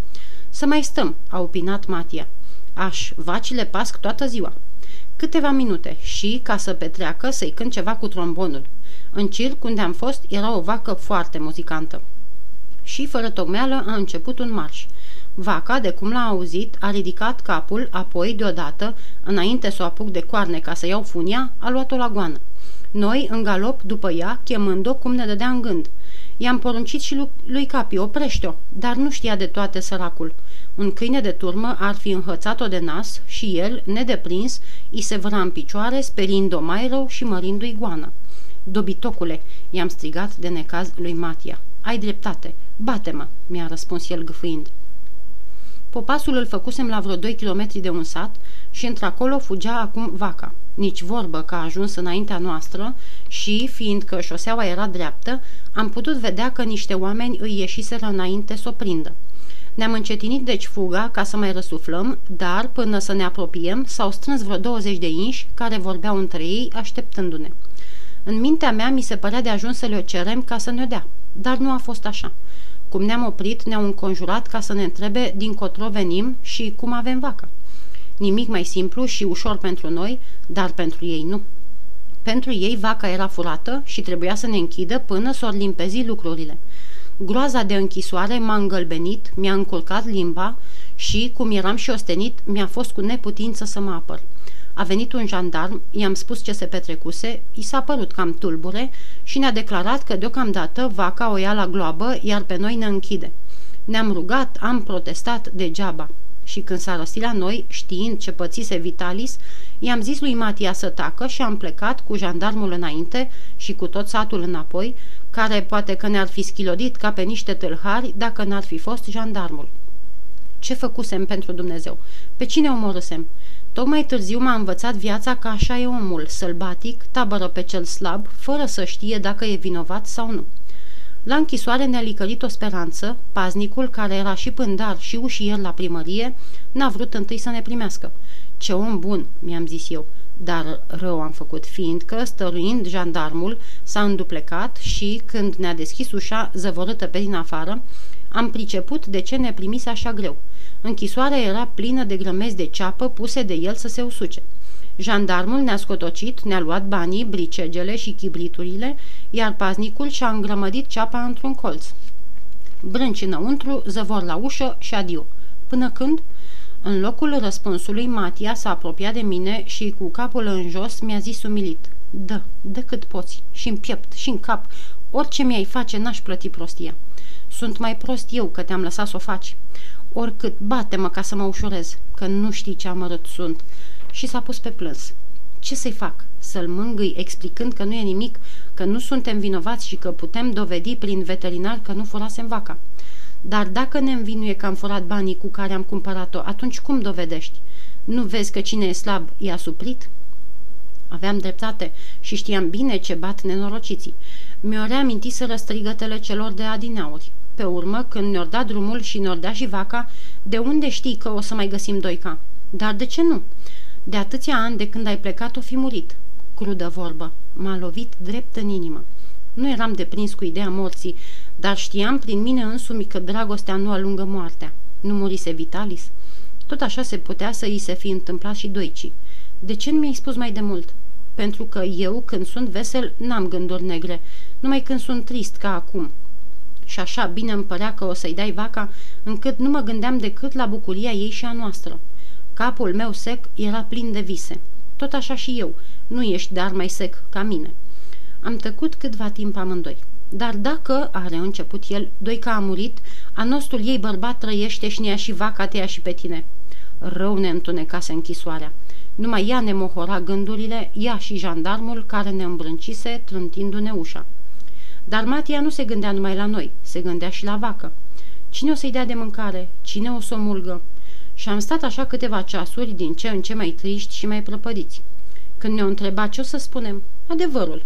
Să 0.54 0.66
mai 0.66 0.82
stăm, 0.82 1.16
a 1.30 1.40
opinat 1.40 1.86
Matia. 1.86 2.28
Aș, 2.74 3.12
vacile 3.16 3.66
pasc 3.66 3.98
toată 3.98 4.26
ziua. 4.28 4.54
Câteva 5.16 5.50
minute 5.50 5.98
și, 6.02 6.40
ca 6.44 6.58
să 6.58 6.74
petreacă, 6.74 7.30
să-i 7.30 7.52
cânt 7.52 7.72
ceva 7.72 7.96
cu 7.96 8.08
trombonul. 8.08 8.66
În 9.12 9.28
circ 9.28 9.64
unde 9.64 9.82
am 9.82 9.94
fost 9.94 10.24
era 10.30 10.56
o 10.56 10.62
vacă 10.62 10.94
foarte 10.94 11.38
muzicantă. 11.38 12.02
Și, 12.84 13.08
fără 13.08 13.30
tocmeală, 13.30 13.84
a 13.88 13.94
început 13.94 14.40
un 14.40 14.54
marș. 14.54 14.86
Vaca, 15.34 15.80
de 15.80 15.90
cum 15.90 16.12
l-a 16.12 16.28
auzit, 16.28 16.78
a 16.80 16.90
ridicat 16.90 17.42
capul, 17.42 17.88
apoi, 17.92 18.34
deodată, 18.34 18.96
înainte 19.24 19.70
să 19.70 19.84
o 19.84 19.86
apuc 19.86 20.10
de 20.10 20.22
coarne 20.22 20.60
ca 20.60 20.74
să 20.74 20.88
iau 20.88 21.02
funia, 21.02 21.52
a 21.58 21.70
luat-o 21.70 21.96
la 21.96 22.10
goană. 22.10 22.40
Noi, 22.92 23.28
în 23.32 23.44
galop, 23.44 23.82
după 23.82 24.12
ea, 24.12 24.40
chemând-o 24.44 24.94
cum 24.94 25.14
ne 25.14 25.26
dădea 25.26 25.48
în 25.48 25.62
gând– 25.62 25.90
I-am 26.42 26.60
poruncit 26.60 27.02
și 27.02 27.28
lui 27.46 27.66
Capi, 27.66 27.98
oprește-o, 27.98 28.54
dar 28.70 28.96
nu 28.96 29.10
știa 29.10 29.36
de 29.36 29.46
toate 29.46 29.80
săracul. 29.80 30.34
Un 30.76 30.92
câine 30.94 31.22
de 31.22 31.32
turmă 31.32 31.76
ar 31.80 31.96
fi 31.96 32.10
înhățat-o 32.10 32.68
de 32.68 32.80
nas 32.80 33.22
și 33.26 33.58
el, 33.58 33.82
nedeprins, 33.86 34.60
îi 34.92 35.02
se 35.02 35.16
văra 35.18 35.42
în 35.42 35.50
picioare, 35.52 36.02
sperind-o 36.02 36.60
mai 36.60 36.88
rău 36.88 37.08
și 37.08 37.24
mărindu-i 37.24 37.76
goana. 37.80 38.12
Dobitocule, 38.64 39.42
i-am 39.70 39.88
strigat 39.88 40.36
de 40.36 40.48
necaz 40.48 40.92
lui 40.96 41.14
Matia. 41.14 41.60
Ai 41.82 41.98
dreptate, 41.98 42.54
bate-mă, 42.76 43.28
mi-a 43.48 43.68
răspuns 43.68 44.10
el 44.10 44.24
gâfâind. 44.24 44.68
Popasul 45.90 46.36
îl 46.36 46.46
făcusem 46.46 46.88
la 46.88 47.00
vreo 47.00 47.16
2 47.16 47.36
kilometri 47.36 47.80
de 47.80 47.90
un 47.90 48.04
sat 48.04 48.36
și 48.72 48.86
într-acolo 48.86 49.40
fugea 49.40 49.80
acum 49.80 50.12
vaca. 50.14 50.54
Nici 50.74 51.02
vorbă 51.02 51.42
că 51.42 51.56
a 51.56 51.64
ajuns 51.64 51.96
înaintea 51.96 52.38
noastră 52.38 52.96
și, 53.28 53.68
fiindcă 53.68 54.22
șoseaua 54.22 54.66
era 54.66 54.88
dreaptă, 54.88 55.42
am 55.74 55.90
putut 55.90 56.18
vedea 56.18 56.52
că 56.52 56.64
niște 56.64 56.94
oameni 56.94 57.38
îi 57.42 57.60
ieșiseră 57.60 58.06
înainte 58.06 58.56
să 58.56 58.70
o 58.70 58.72
prindă. 58.72 59.14
Ne-am 59.74 59.94
încetinit 59.94 60.46
deci 60.46 60.66
fuga 60.66 61.10
ca 61.12 61.24
să 61.24 61.38
mai 61.38 61.52
răsuflăm, 61.52 62.18
dar 62.28 62.68
până 62.68 63.00
să 63.00 63.14
ne 63.14 63.24
apropiem 63.24 63.84
s-au 63.88 64.12
strâns 64.12 64.44
vreo 64.44 64.58
20 64.58 64.98
de 64.98 65.10
inși 65.10 65.48
care 65.54 65.78
vorbeau 65.78 66.18
între 66.18 66.44
ei 66.44 66.72
așteptându-ne. 66.76 67.52
În 68.24 68.40
mintea 68.40 68.72
mea 68.72 68.90
mi 68.90 69.02
se 69.02 69.16
părea 69.16 69.42
de 69.42 69.50
ajuns 69.50 69.78
să 69.78 69.86
le 69.86 70.02
cerem 70.02 70.42
ca 70.42 70.58
să 70.58 70.72
ne 70.72 70.86
dea, 70.86 71.08
dar 71.32 71.58
nu 71.58 71.72
a 71.72 71.78
fost 71.78 72.06
așa. 72.06 72.32
Cum 72.90 73.04
ne-am 73.04 73.26
oprit, 73.26 73.64
ne-au 73.64 73.84
înconjurat 73.84 74.48
ca 74.48 74.60
să 74.60 74.74
ne 74.74 74.84
întrebe 74.84 75.34
din 75.38 75.54
cotro 75.54 75.90
venim 75.90 76.38
și 76.42 76.74
cum 76.76 76.94
avem 76.94 77.20
vaca. 77.20 77.48
Nimic 78.22 78.48
mai 78.48 78.64
simplu 78.64 79.06
și 79.06 79.24
ușor 79.24 79.58
pentru 79.58 79.90
noi, 79.90 80.20
dar 80.48 80.72
pentru 80.72 81.06
ei 81.06 81.24
nu. 81.24 81.42
Pentru 82.22 82.52
ei 82.52 82.78
vaca 82.82 83.10
era 83.10 83.28
furată 83.28 83.82
și 83.86 84.02
trebuia 84.02 84.36
să 84.36 84.48
ne 84.48 84.58
închidă 84.58 85.00
până 85.00 85.34
s-or 85.34 85.54
limpezi 85.54 86.06
lucrurile. 86.06 86.58
Groaza 87.18 87.64
de 87.64 87.76
închisoare 87.76 88.38
m-a 88.38 88.56
îngălbenit, 88.56 89.32
mi-a 89.36 89.54
încurcat 89.54 90.06
limba 90.06 90.58
și, 90.96 91.32
cum 91.38 91.52
eram 91.52 91.76
și 91.76 91.90
ostenit, 91.90 92.40
mi-a 92.44 92.68
fost 92.68 92.92
cu 92.92 93.02
neputință 93.02 93.66
să 93.66 93.80
mă 93.80 93.92
apăr. 93.92 94.22
A 94.74 94.84
venit 94.84 95.14
un 95.14 95.28
jandarm, 95.28 95.82
i-am 95.92 96.14
spus 96.14 96.44
ce 96.44 96.52
se 96.52 96.66
petrecuse, 96.66 97.42
i 97.54 97.62
s-a 97.62 97.82
părut 97.82 98.12
cam 98.12 98.34
tulbure 98.34 98.92
și 99.24 99.40
ne-a 99.40 99.52
declarat 99.52 100.04
că 100.04 100.16
deocamdată 100.16 100.92
vaca 100.94 101.32
o 101.32 101.38
ia 101.38 101.54
la 101.54 101.68
gloabă, 101.68 102.20
iar 102.22 102.42
pe 102.42 102.58
noi 102.58 102.76
ne 102.76 102.86
închide. 102.86 103.32
Ne-am 103.86 104.12
rugat, 104.12 104.58
am 104.60 104.84
protestat 104.84 105.50
degeaba. 105.54 106.10
Și 106.44 106.60
când 106.60 106.80
s-a 106.80 106.96
răstit 106.96 107.22
la 107.22 107.34
noi, 107.34 107.66
știind 107.68 108.18
ce 108.18 108.32
pățise 108.32 108.76
Vitalis, 108.76 109.38
i-am 109.80 110.02
zis 110.02 110.20
lui 110.20 110.34
Matia 110.34 110.74
să 110.74 110.90
tacă 110.90 111.28
și 111.28 111.42
am 111.42 111.58
plecat 111.58 112.02
cu 112.02 112.16
jandarmul 112.16 112.72
înainte 112.72 113.30
și 113.58 113.74
cu 113.74 113.88
tot 113.88 114.08
satul 114.08 114.42
înapoi, 114.42 114.96
care 115.30 115.62
poate 115.62 115.96
că 115.96 116.08
ne-ar 116.08 116.28
fi 116.28 116.42
schilodit 116.42 116.96
ca 116.96 117.12
pe 117.12 117.22
niște 117.22 117.54
tâlhari 117.54 118.14
dacă 118.18 118.44
n-ar 118.44 118.64
fi 118.64 118.78
fost 118.78 119.06
jandarmul. 119.10 119.68
Ce 120.60 120.74
făcusem 120.74 121.26
pentru 121.26 121.52
Dumnezeu? 121.52 121.98
Pe 122.38 122.46
cine 122.46 122.70
omorâsem? 122.70 123.28
Tocmai 123.74 124.06
târziu 124.06 124.40
m-a 124.40 124.54
învățat 124.54 124.96
viața 124.96 125.36
că 125.36 125.48
așa 125.48 125.78
e 125.78 125.88
omul, 125.88 126.26
sălbatic, 126.28 127.04
tabără 127.12 127.48
pe 127.48 127.62
cel 127.62 127.84
slab, 127.84 128.28
fără 128.28 128.66
să 128.66 128.84
știe 128.84 129.18
dacă 129.18 129.46
e 129.46 129.56
vinovat 129.56 130.08
sau 130.08 130.32
nu. 130.32 130.46
La 131.24 131.36
închisoare 131.36 131.86
ne-a 131.86 132.02
licărit 132.02 132.44
o 132.44 132.48
speranță, 132.48 133.18
paznicul, 133.32 133.90
care 133.90 134.16
era 134.16 134.36
și 134.36 134.52
pândar 134.52 135.00
și 135.00 135.16
ușier 135.16 135.58
la 135.58 135.70
primărie, 135.70 136.36
n-a 136.72 136.90
vrut 136.90 137.14
întâi 137.14 137.38
să 137.38 137.50
ne 137.50 137.62
primească. 137.62 138.12
Ce 138.58 138.74
om 138.74 139.00
bun, 139.00 139.26
mi-am 139.40 139.66
zis 139.68 139.90
eu, 139.90 140.06
dar 140.38 140.80
rău 140.88 141.22
am 141.22 141.32
făcut, 141.32 141.66
fiindcă, 141.66 142.24
stăruind 142.24 142.88
jandarmul, 142.88 143.58
s-a 143.84 144.04
înduplecat 144.04 144.78
și, 144.78 145.22
când 145.26 145.56
ne-a 145.56 145.74
deschis 145.74 146.12
ușa 146.12 146.52
zăvorâtă 146.54 147.06
pe 147.06 147.20
din 147.20 147.34
afară, 147.34 147.82
am 148.30 148.50
priceput 148.50 149.06
de 149.06 149.20
ce 149.20 149.36
ne 149.36 149.54
primise 149.54 149.90
așa 149.90 150.14
greu. 150.14 150.36
Închisoarea 150.82 151.42
era 151.42 151.70
plină 151.74 152.04
de 152.04 152.18
grămezi 152.18 152.56
de 152.56 152.66
ceapă 152.66 153.10
puse 153.10 153.44
de 153.44 153.54
el 153.54 153.76
să 153.76 153.88
se 153.88 154.02
usuce. 154.02 154.42
Jandarmul 155.02 155.60
ne-a 155.60 155.78
scotocit, 155.78 156.42
ne-a 156.42 156.60
luat 156.60 156.86
banii, 156.86 157.26
bricegele 157.26 157.96
și 157.96 158.12
chibriturile, 158.12 158.98
iar 159.30 159.54
paznicul 159.54 160.10
și-a 160.10 160.30
îngrămădit 160.30 160.88
ceapa 160.88 161.24
într-un 161.24 161.54
colț. 161.54 161.86
Brânci 162.82 163.22
înăuntru, 163.22 163.84
zăvor 163.88 164.24
la 164.24 164.36
ușă 164.36 164.76
și 164.80 164.96
adio. 164.96 165.26
Până 165.68 165.90
când? 165.90 166.22
În 166.82 167.00
locul 167.00 167.40
răspunsului, 167.40 168.08
Matia 168.08 168.54
s-a 168.54 168.70
apropiat 168.70 169.14
de 169.14 169.22
mine 169.22 169.64
și 169.66 169.96
cu 169.98 170.10
capul 170.10 170.46
în 170.46 170.70
jos 170.70 171.00
mi-a 171.00 171.20
zis 171.20 171.44
umilit. 171.44 171.90
Dă, 172.10 172.42
dă 172.62 172.80
cât 172.80 173.04
poți, 173.04 173.44
și 173.52 173.70
în 173.70 173.78
piept, 173.78 174.14
și 174.14 174.30
în 174.30 174.40
cap, 174.40 174.66
orice 175.12 175.44
mi-ai 175.44 175.66
face, 175.66 175.98
n-aș 175.98 176.22
plăti 176.22 176.50
prostia. 176.50 176.94
Sunt 177.48 177.78
mai 177.78 177.96
prost 177.96 178.28
eu 178.32 178.46
că 178.46 178.62
te-am 178.62 178.82
lăsat 178.82 179.08
să 179.08 179.16
o 179.16 179.20
faci. 179.20 179.56
Oricât, 180.14 180.54
bate-mă 180.60 181.10
ca 181.10 181.22
să 181.22 181.36
mă 181.36 181.44
ușurez, 181.44 181.98
că 182.16 182.28
nu 182.28 182.52
știi 182.52 182.76
ce 182.76 182.88
amărât 182.88 183.26
sunt. 183.26 183.64
Și 184.12 184.28
s-a 184.28 184.40
pus 184.40 184.60
pe 184.60 184.70
plâns. 184.70 185.14
Ce 185.60 185.76
să-i 185.76 185.92
fac? 185.92 186.26
Să-l 186.40 186.68
mângâi 186.68 187.14
explicând 187.18 187.74
că 187.74 187.84
nu 187.84 187.94
e 187.94 188.02
nimic, 188.02 188.40
că 188.74 188.84
nu 188.84 189.00
suntem 189.00 189.40
vinovați 189.40 189.88
și 189.88 189.96
că 189.96 190.12
putem 190.12 190.52
dovedi 190.52 190.96
prin 190.96 191.24
veterinar 191.24 191.80
că 191.84 191.92
nu 191.92 192.04
furasem 192.04 192.48
vaca. 192.48 192.78
Dar 193.42 193.68
dacă 193.68 194.00
ne 194.00 194.12
învinuie 194.12 194.56
că 194.56 194.66
am 194.66 194.76
furat 194.76 195.04
banii 195.04 195.38
cu 195.38 195.48
care 195.48 195.74
am 195.74 195.84
cumpărat-o, 195.84 196.42
atunci 196.46 196.80
cum 196.80 197.00
dovedești? 197.00 197.60
Nu 198.04 198.24
vezi 198.24 198.52
că 198.52 198.62
cine 198.62 198.86
e 198.86 198.92
slab 198.92 199.30
i-a 199.38 199.58
suplit? 199.58 200.10
Aveam 201.08 201.38
dreptate 201.38 201.92
și 202.20 202.36
știam 202.36 202.70
bine 202.70 202.98
ce 202.98 203.14
bat 203.14 203.42
nenorociții. 203.42 204.14
Mi-o 204.60 204.86
reamintiseră 204.86 205.56
strigătele 205.56 206.20
celor 206.20 206.52
de 206.52 206.64
adineauri. 206.64 207.32
Pe 207.56 207.64
urmă, 207.64 208.06
când 208.10 208.32
ne-or 208.32 208.46
dat 208.46 208.68
drumul 208.68 209.02
și 209.02 209.20
ne-or 209.20 209.38
da 209.38 209.54
și 209.54 209.68
vaca, 209.68 210.10
de 210.44 210.58
unde 210.58 210.90
știi 210.90 211.16
că 211.16 211.30
o 211.30 211.42
să 211.42 211.54
mai 211.54 211.68
găsim 211.68 212.00
doica? 212.00 212.38
Dar 212.70 212.94
de 212.94 213.06
ce 213.06 213.22
nu? 213.24 213.42
De 214.04 214.18
atâția 214.18 214.56
ani 214.56 214.78
de 214.78 214.90
când 214.90 215.08
ai 215.08 215.20
plecat 215.20 215.58
o 215.58 215.62
fi 215.62 215.78
murit. 215.78 216.16
Crudă 216.56 216.88
vorbă. 216.88 217.32
M-a 217.54 217.78
lovit 217.78 218.14
drept 218.18 218.56
în 218.56 218.70
inimă. 218.70 219.04
Nu 219.54 219.70
eram 219.70 219.94
deprins 219.94 220.34
cu 220.34 220.44
ideea 220.44 220.70
morții, 220.70 221.16
dar 221.56 221.78
știam 221.78 222.20
prin 222.20 222.42
mine 222.42 222.62
însumi 222.62 223.06
că 223.06 223.20
dragostea 223.20 223.76
nu 223.76 223.92
alungă 223.92 224.24
moartea. 224.24 224.74
Nu 225.00 225.14
murise 225.14 225.52
Vitalis? 225.52 226.10
Tot 226.66 226.82
așa 226.82 227.02
se 227.02 227.18
putea 227.18 227.52
să 227.52 227.66
îi 227.66 227.78
se 227.78 227.94
fi 227.94 228.10
întâmplat 228.10 228.56
și 228.56 228.68
doicii. 228.68 229.14
De 229.60 229.76
ce 229.76 229.92
nu 229.92 230.00
mi-ai 230.00 230.14
spus 230.14 230.36
mai 230.36 230.52
de 230.52 230.62
mult? 230.62 230.94
Pentru 231.34 231.64
că 231.64 231.84
eu, 231.84 232.22
când 232.26 232.48
sunt 232.48 232.70
vesel, 232.70 233.14
n-am 233.18 233.48
gânduri 233.48 233.84
negre, 233.84 234.22
numai 234.60 234.82
când 234.82 235.00
sunt 235.00 235.26
trist 235.26 235.56
ca 235.56 235.76
acum. 235.76 236.12
Și 236.86 237.00
așa 237.00 237.26
bine 237.26 237.52
îmi 237.52 237.64
părea 237.64 237.94
că 237.94 238.06
o 238.06 238.14
să-i 238.14 238.34
dai 238.34 238.52
vaca, 238.52 238.90
încât 239.24 239.60
nu 239.60 239.70
mă 239.70 239.80
gândeam 239.80 240.18
decât 240.18 240.54
la 240.54 240.66
bucuria 240.66 241.12
ei 241.12 241.30
și 241.30 241.46
a 241.46 241.54
noastră. 241.54 242.00
Capul 242.54 242.94
meu 242.94 243.12
sec 243.12 243.50
era 243.56 243.82
plin 243.82 244.12
de 244.12 244.20
vise. 244.20 244.60
Tot 244.96 245.14
așa 245.14 245.36
și 245.36 245.60
eu, 245.60 245.74
nu 246.08 246.24
ești 246.24 246.54
dar 246.54 246.72
mai 246.72 246.88
sec 246.88 247.24
ca 247.30 247.44
mine. 247.44 247.74
Am 248.42 248.56
tăcut 248.56 248.96
câtva 248.96 249.30
timp 249.30 249.56
amândoi. 249.58 249.98
Dar 250.30 250.56
dacă, 250.56 251.10
are 251.12 251.36
început 251.36 251.84
el, 251.88 252.08
Doica 252.18 252.54
a 252.54 252.60
murit, 252.60 252.98
a 253.34 253.44
nostul 253.44 253.88
ei 253.88 253.98
bărbat 253.98 254.38
trăiește 254.38 254.88
și 254.88 255.02
ne 255.02 255.16
și 255.16 255.32
vaca 255.32 255.68
te 255.68 255.86
și 255.86 256.02
pe 256.02 256.12
tine. 256.12 256.46
Rău 257.00 257.38
ne 257.38 257.50
întunecase 257.50 258.12
închisoarea. 258.12 258.72
Numai 259.16 259.48
ea 259.48 259.60
ne 259.62 259.74
mohora 259.74 260.22
gândurile, 260.22 260.92
ea 260.94 261.18
și 261.18 261.38
jandarmul 261.38 262.04
care 262.06 262.30
ne 262.30 262.44
îmbrâncise 262.44 263.22
trântindu-ne 263.26 263.92
ușa. 263.92 264.26
Dar 265.04 265.24
Matia 265.24 265.62
nu 265.62 265.70
se 265.70 265.84
gândea 265.84 266.12
numai 266.12 266.36
la 266.36 266.46
noi, 266.46 266.72
se 266.82 267.02
gândea 267.02 267.30
și 267.30 267.46
la 267.46 267.56
vacă. 267.56 267.92
Cine 268.50 268.72
o 268.72 268.76
să-i 268.76 268.92
dea 268.92 269.06
de 269.06 269.14
mâncare? 269.14 269.70
Cine 269.82 270.12
o 270.12 270.20
să 270.20 270.34
o 270.34 270.38
mulgă? 270.38 270.82
Și 271.42 271.50
am 271.50 271.60
stat 271.60 271.84
așa 271.84 272.06
câteva 272.06 272.42
ceasuri, 272.42 272.92
din 272.92 273.14
ce 273.14 273.30
în 273.30 273.42
ce 273.42 273.54
mai 273.54 273.70
triști 273.70 274.16
și 274.16 274.26
mai 274.26 274.44
prăpădiți. 274.44 275.02
Când 275.58 275.74
ne-o 275.74 275.86
întreba 275.86 276.28
ce 276.28 276.42
o 276.42 276.44
să 276.44 276.58
spunem, 276.58 277.04
adevărul. 277.28 277.84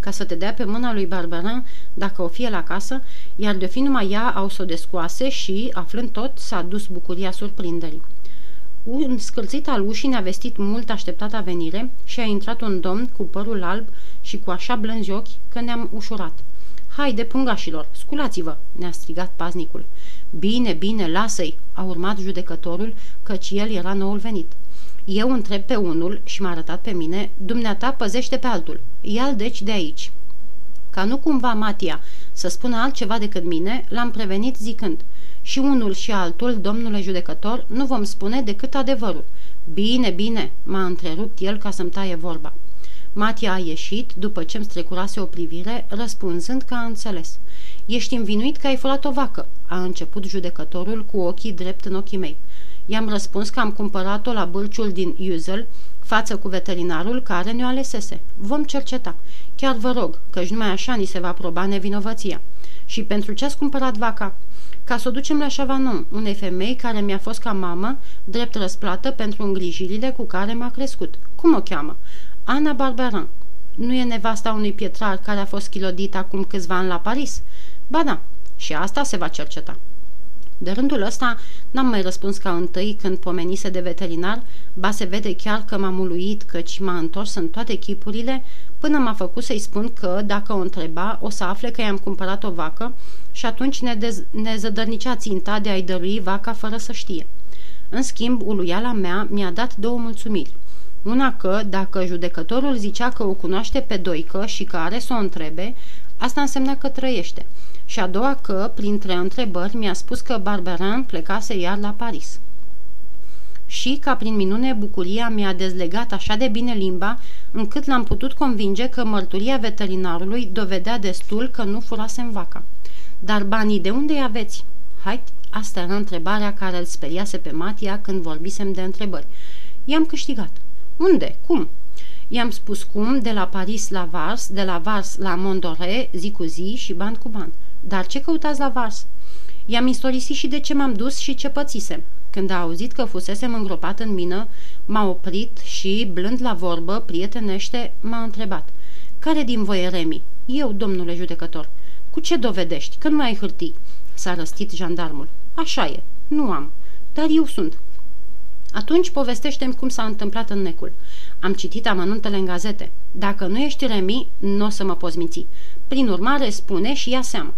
Ca 0.00 0.10
să 0.10 0.24
te 0.24 0.34
dea 0.34 0.54
pe 0.54 0.64
mâna 0.64 0.92
lui 0.92 1.06
Barbarin 1.06 1.66
dacă 1.94 2.22
o 2.22 2.28
fie 2.28 2.50
la 2.50 2.62
casă, 2.62 3.02
iar 3.36 3.54
de-o 3.54 3.68
fi 3.68 3.80
numai 3.80 4.10
ea 4.10 4.30
au 4.30 4.48
să 4.48 4.62
o 4.62 4.64
descoase 4.64 5.28
și, 5.28 5.70
aflând 5.72 6.10
tot, 6.10 6.38
s-a 6.38 6.62
dus 6.62 6.86
bucuria 6.86 7.30
surprinderii. 7.30 8.02
Un 8.82 9.18
scârțit 9.18 9.68
al 9.68 9.86
ușii 9.86 10.08
ne-a 10.08 10.20
vestit 10.20 10.56
mult 10.56 10.90
așteptata 10.90 11.40
venire 11.40 11.90
și 12.04 12.20
a 12.20 12.24
intrat 12.24 12.60
un 12.60 12.80
domn 12.80 13.06
cu 13.16 13.22
părul 13.22 13.62
alb 13.62 13.86
și 14.20 14.38
cu 14.38 14.50
așa 14.50 14.76
blânzi 14.76 15.10
ochi 15.10 15.48
că 15.48 15.60
ne-am 15.60 15.88
ușurat. 15.92 16.38
Haide, 16.96 17.24
pungașilor, 17.24 17.86
sculați-vă!" 17.90 18.56
ne-a 18.72 18.92
strigat 18.92 19.32
paznicul. 19.36 19.84
Bine, 20.38 20.72
bine, 20.72 21.10
lasă-i!" 21.10 21.58
a 21.72 21.82
urmat 21.82 22.18
judecătorul, 22.18 22.94
căci 23.22 23.50
el 23.50 23.70
era 23.70 23.92
noul 23.92 24.18
venit. 24.18 24.52
Eu 25.04 25.32
întreb 25.32 25.62
pe 25.62 25.76
unul 25.76 26.20
și 26.24 26.42
m-a 26.42 26.50
arătat 26.50 26.80
pe 26.80 26.90
mine, 26.90 27.30
dumneata 27.36 27.92
păzește 27.92 28.36
pe 28.36 28.46
altul. 28.46 28.80
Ia-l 29.00 29.36
deci 29.36 29.62
de 29.62 29.70
aici. 29.70 30.10
Ca 30.90 31.04
nu 31.04 31.18
cumva 31.18 31.52
Matia 31.52 32.00
să 32.32 32.48
spună 32.48 32.76
altceva 32.76 33.18
decât 33.18 33.44
mine, 33.44 33.84
l-am 33.88 34.10
prevenit 34.10 34.56
zicând 34.56 35.04
și 35.42 35.58
unul 35.58 35.92
și 35.92 36.12
altul, 36.12 36.60
domnule 36.60 37.00
judecător, 37.02 37.64
nu 37.66 37.86
vom 37.86 38.04
spune 38.04 38.42
decât 38.42 38.74
adevărul. 38.74 39.24
Bine, 39.72 40.10
bine, 40.10 40.52
m-a 40.62 40.84
întrerupt 40.84 41.38
el 41.40 41.56
ca 41.56 41.70
să-mi 41.70 41.90
taie 41.90 42.14
vorba. 42.14 42.52
Matia 43.16 43.52
a 43.52 43.58
ieșit, 43.58 44.12
după 44.16 44.42
ce 44.42 44.56
îmi 44.56 44.66
strecurase 44.66 45.20
o 45.20 45.24
privire, 45.24 45.86
răspunzând 45.88 46.62
că 46.62 46.74
a 46.74 46.84
înțeles. 46.84 47.38
Ești 47.86 48.14
învinuit 48.14 48.56
că 48.56 48.66
ai 48.66 48.76
furat 48.76 49.04
o 49.04 49.10
vacă, 49.10 49.46
a 49.66 49.82
început 49.82 50.24
judecătorul 50.24 51.04
cu 51.04 51.18
ochii 51.20 51.52
drept 51.52 51.84
în 51.84 51.94
ochii 51.94 52.18
mei. 52.18 52.36
I-am 52.86 53.08
răspuns 53.08 53.48
că 53.48 53.60
am 53.60 53.72
cumpărat-o 53.72 54.32
la 54.32 54.44
bâlciul 54.44 54.92
din 54.92 55.14
Iuzel, 55.18 55.66
față 56.00 56.36
cu 56.36 56.48
veterinarul 56.48 57.22
care 57.22 57.52
ne-o 57.52 57.66
alesese. 57.66 58.20
Vom 58.36 58.64
cerceta. 58.64 59.14
Chiar 59.56 59.76
vă 59.76 59.92
rog, 59.92 60.18
căci 60.30 60.50
numai 60.50 60.70
așa 60.70 60.94
ni 60.94 61.04
se 61.04 61.18
va 61.18 61.32
proba 61.32 61.66
nevinovăția. 61.66 62.40
Și 62.84 63.02
pentru 63.02 63.32
ce 63.32 63.44
ați 63.44 63.56
cumpărat 63.56 63.96
vaca? 63.96 64.34
Ca 64.84 64.96
să 64.96 65.08
o 65.08 65.10
ducem 65.10 65.38
la 65.38 65.46
Chavanon, 65.56 66.06
unei 66.10 66.34
femei 66.34 66.74
care 66.74 67.00
mi-a 67.00 67.18
fost 67.18 67.40
ca 67.40 67.52
mamă, 67.52 67.98
drept 68.24 68.54
răsplată 68.54 69.10
pentru 69.10 69.42
îngrijirile 69.42 70.10
cu 70.10 70.22
care 70.24 70.52
m-a 70.52 70.70
crescut. 70.70 71.14
Cum 71.34 71.54
o 71.54 71.60
cheamă? 71.60 71.96
Ana 72.46 72.72
Barberin. 72.72 73.26
Nu 73.74 73.92
e 73.92 74.04
nevasta 74.04 74.52
unui 74.52 74.72
pietrar 74.72 75.16
care 75.16 75.40
a 75.40 75.44
fost 75.44 75.68
chilodit 75.68 76.14
acum 76.16 76.44
câțiva 76.44 76.76
ani 76.76 76.88
la 76.88 76.98
Paris? 76.98 77.42
Ba 77.86 78.02
da, 78.02 78.20
și 78.56 78.72
asta 78.72 79.02
se 79.02 79.16
va 79.16 79.28
cerceta. 79.28 79.76
De 80.58 80.70
rândul 80.70 81.02
ăsta 81.02 81.36
n-am 81.70 81.86
mai 81.86 82.02
răspuns 82.02 82.38
ca 82.38 82.56
întâi 82.56 82.96
când 83.00 83.18
pomenise 83.18 83.68
de 83.68 83.80
veterinar, 83.80 84.42
ba 84.74 84.90
se 84.90 85.04
vede 85.04 85.36
chiar 85.36 85.64
că 85.64 85.78
m-am 85.78 85.98
uluit 85.98 86.42
căci 86.42 86.78
m-a 86.78 86.98
întors 86.98 87.34
în 87.34 87.48
toate 87.48 87.74
chipurile 87.74 88.42
până 88.78 88.98
m-a 88.98 89.12
făcut 89.12 89.44
să-i 89.44 89.58
spun 89.58 89.92
că, 89.92 90.22
dacă 90.26 90.52
o 90.52 90.58
întreba, 90.58 91.18
o 91.22 91.30
să 91.30 91.44
afle 91.44 91.70
că 91.70 91.80
i-am 91.80 91.96
cumpărat 91.98 92.44
o 92.44 92.50
vacă 92.50 92.94
și 93.32 93.46
atunci 93.46 93.80
ne, 93.80 93.96
dez- 93.96 94.30
ne 94.30 94.56
zădărnicea 94.56 95.16
ținta 95.16 95.60
de 95.60 95.68
a-i 95.68 95.82
dărui 95.82 96.20
vaca 96.20 96.52
fără 96.52 96.76
să 96.76 96.92
știe. 96.92 97.26
În 97.88 98.02
schimb, 98.02 98.42
uluiala 98.44 98.92
mea 98.92 99.26
mi-a 99.30 99.50
dat 99.50 99.76
două 99.76 99.98
mulțumiri. 99.98 100.52
Una 101.04 101.36
că, 101.36 101.62
dacă 101.68 102.04
judecătorul 102.06 102.76
zicea 102.76 103.08
că 103.08 103.22
o 103.22 103.32
cunoaște 103.32 103.80
pe 103.80 103.96
Doică 103.96 104.46
și 104.46 104.64
că 104.64 104.76
are 104.76 104.98
să 104.98 105.12
o 105.12 105.20
întrebe, 105.20 105.74
asta 106.16 106.40
însemna 106.40 106.76
că 106.76 106.88
trăiește. 106.88 107.46
Și 107.84 108.00
a 108.00 108.06
doua 108.06 108.38
că, 108.42 108.72
printre 108.74 109.12
întrebări, 109.12 109.76
mi-a 109.76 109.92
spus 109.92 110.20
că 110.20 110.38
Barberin 110.42 111.04
plecase 111.06 111.58
iar 111.58 111.78
la 111.78 111.94
Paris. 111.96 112.38
Și, 113.66 113.98
ca 114.00 114.14
prin 114.16 114.34
minune, 114.34 114.72
bucuria 114.72 115.28
mi-a 115.28 115.52
dezlegat 115.52 116.12
așa 116.12 116.36
de 116.36 116.48
bine 116.48 116.74
limba, 116.74 117.18
încât 117.50 117.86
l-am 117.86 118.04
putut 118.04 118.32
convinge 118.32 118.88
că 118.88 119.04
mărturia 119.04 119.56
veterinarului 119.56 120.50
dovedea 120.52 120.98
destul 120.98 121.48
că 121.48 121.62
nu 121.62 121.80
furasem 121.80 122.30
vaca. 122.30 122.62
Dar 123.18 123.42
banii 123.42 123.80
de 123.80 123.90
unde 123.90 124.18
aveți? 124.18 124.64
Hai, 125.02 125.20
asta 125.50 125.80
era 125.80 125.94
întrebarea 125.96 126.54
care 126.54 126.78
îl 126.78 126.84
speriase 126.84 127.36
pe 127.36 127.50
Matia 127.50 128.00
când 128.00 128.22
vorbisem 128.22 128.72
de 128.72 128.82
întrebări. 128.82 129.26
I-am 129.84 130.06
câștigat. 130.06 130.50
Unde? 130.96 131.36
Cum? 131.46 131.68
I-am 132.28 132.50
spus 132.50 132.82
cum, 132.82 133.20
de 133.20 133.32
la 133.32 133.46
Paris 133.46 133.88
la 133.88 134.08
Vars, 134.10 134.48
de 134.48 134.62
la 134.62 134.78
Vars 134.78 135.16
la 135.16 135.34
Mondore, 135.34 136.10
zi 136.12 136.30
cu 136.30 136.44
zi 136.44 136.74
și 136.76 136.92
ban 136.92 137.14
cu 137.14 137.28
ban. 137.28 137.52
Dar 137.80 138.06
ce 138.06 138.20
căutați 138.20 138.58
la 138.58 138.68
Vars? 138.68 139.06
I-am 139.66 139.86
istorisit 139.86 140.36
și 140.36 140.46
de 140.46 140.60
ce 140.60 140.74
m-am 140.74 140.94
dus 140.94 141.16
și 141.16 141.34
ce 141.34 141.48
pățisem. 141.48 142.02
Când 142.30 142.50
a 142.50 142.60
auzit 142.60 142.92
că 142.92 143.04
fusesem 143.04 143.54
îngropat 143.54 144.00
în 144.00 144.14
mină, 144.14 144.48
m-a 144.84 145.08
oprit 145.08 145.58
și, 145.58 146.10
blând 146.12 146.42
la 146.42 146.52
vorbă, 146.52 147.02
prietenește, 147.06 147.92
m-a 148.00 148.22
întrebat. 148.22 148.68
Care 149.18 149.42
din 149.42 149.64
voi 149.64 149.82
e 149.82 149.88
Remi? 149.88 150.22
Eu, 150.46 150.72
domnule 150.72 151.14
judecător. 151.14 151.68
Cu 152.10 152.20
ce 152.20 152.36
dovedești? 152.36 152.96
Că 152.96 153.08
nu 153.08 153.22
ai 153.22 153.36
hârtii? 153.36 153.74
S-a 154.14 154.34
răstit 154.34 154.70
jandarmul. 154.70 155.28
Așa 155.54 155.86
e. 155.86 156.02
Nu 156.28 156.50
am. 156.50 156.70
Dar 157.12 157.26
eu 157.30 157.46
sunt. 157.46 157.78
Atunci 158.74 159.10
povestește-mi 159.10 159.74
cum 159.74 159.88
s-a 159.88 160.02
întâmplat 160.02 160.50
în 160.50 160.62
necul. 160.62 160.92
Am 161.40 161.52
citit 161.52 161.86
amănuntele 161.86 162.36
în 162.36 162.44
gazete. 162.44 162.90
Dacă 163.12 163.46
nu 163.46 163.58
ești 163.58 163.86
Remi, 163.86 164.26
nu 164.38 164.64
o 164.64 164.68
să 164.68 164.84
mă 164.84 164.96
poți 164.96 165.18
minți. 165.18 165.46
Prin 165.88 166.08
urmare, 166.08 166.50
spune 166.50 166.94
și 166.94 167.10
ia 167.10 167.22
seama. 167.22 167.54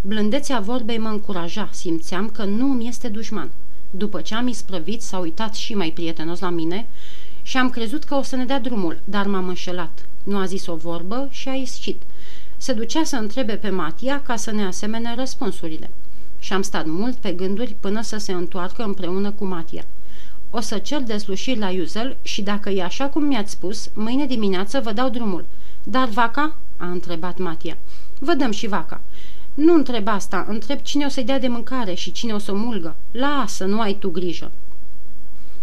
Blândețea 0.00 0.60
vorbei 0.60 0.98
mă 0.98 1.08
încuraja, 1.08 1.68
simțeam 1.72 2.28
că 2.28 2.44
nu 2.44 2.66
mi 2.66 2.88
este 2.88 3.08
dușman. 3.08 3.50
După 3.90 4.20
ce 4.20 4.34
am 4.34 4.46
isprăvit, 4.46 5.02
s-a 5.02 5.18
uitat 5.18 5.54
și 5.54 5.74
mai 5.74 5.90
prietenos 5.90 6.40
la 6.40 6.50
mine 6.50 6.86
și 7.42 7.56
am 7.56 7.70
crezut 7.70 8.04
că 8.04 8.14
o 8.14 8.22
să 8.22 8.36
ne 8.36 8.44
dea 8.44 8.60
drumul, 8.60 9.00
dar 9.04 9.26
m-am 9.26 9.48
înșelat. 9.48 10.06
Nu 10.22 10.36
a 10.36 10.44
zis 10.44 10.66
o 10.66 10.74
vorbă 10.74 11.28
și 11.30 11.48
a 11.48 11.54
ieșit. 11.54 12.02
Se 12.56 12.72
ducea 12.72 13.04
să 13.04 13.16
întrebe 13.16 13.54
pe 13.54 13.70
Matia 13.70 14.22
ca 14.22 14.36
să 14.36 14.50
ne 14.50 14.64
asemene 14.64 15.14
răspunsurile. 15.14 15.90
Și 16.38 16.52
am 16.52 16.62
stat 16.62 16.86
mult 16.86 17.16
pe 17.16 17.32
gânduri 17.32 17.76
până 17.80 18.02
să 18.02 18.16
se 18.16 18.32
întoarcă 18.32 18.82
împreună 18.82 19.30
cu 19.30 19.44
Matia. 19.44 19.84
O 20.54 20.60
să 20.60 20.78
cer 20.78 21.02
deslușiri 21.02 21.58
la 21.58 21.70
Iuzel 21.70 22.16
și 22.22 22.42
dacă 22.42 22.70
e 22.70 22.82
așa 22.82 23.06
cum 23.06 23.24
mi-ați 23.24 23.50
spus, 23.50 23.90
mâine 23.94 24.26
dimineață 24.26 24.80
vă 24.80 24.92
dau 24.92 25.08
drumul. 25.08 25.44
Dar 25.82 26.08
vaca? 26.08 26.56
a 26.76 26.86
întrebat 26.86 27.38
Matia. 27.38 27.76
Vă 28.18 28.34
dăm 28.34 28.50
și 28.50 28.66
vaca. 28.66 29.00
Nu 29.54 29.74
întreb 29.74 30.08
asta, 30.08 30.44
întreb 30.48 30.80
cine 30.80 31.04
o 31.04 31.08
să-i 31.08 31.24
dea 31.24 31.38
de 31.38 31.48
mâncare 31.48 31.94
și 31.94 32.12
cine 32.12 32.32
o 32.32 32.38
să 32.38 32.52
o 32.52 32.56
mulgă. 32.56 32.96
Lasă, 33.10 33.64
nu 33.64 33.80
ai 33.80 33.94
tu 33.94 34.10
grijă. 34.10 34.50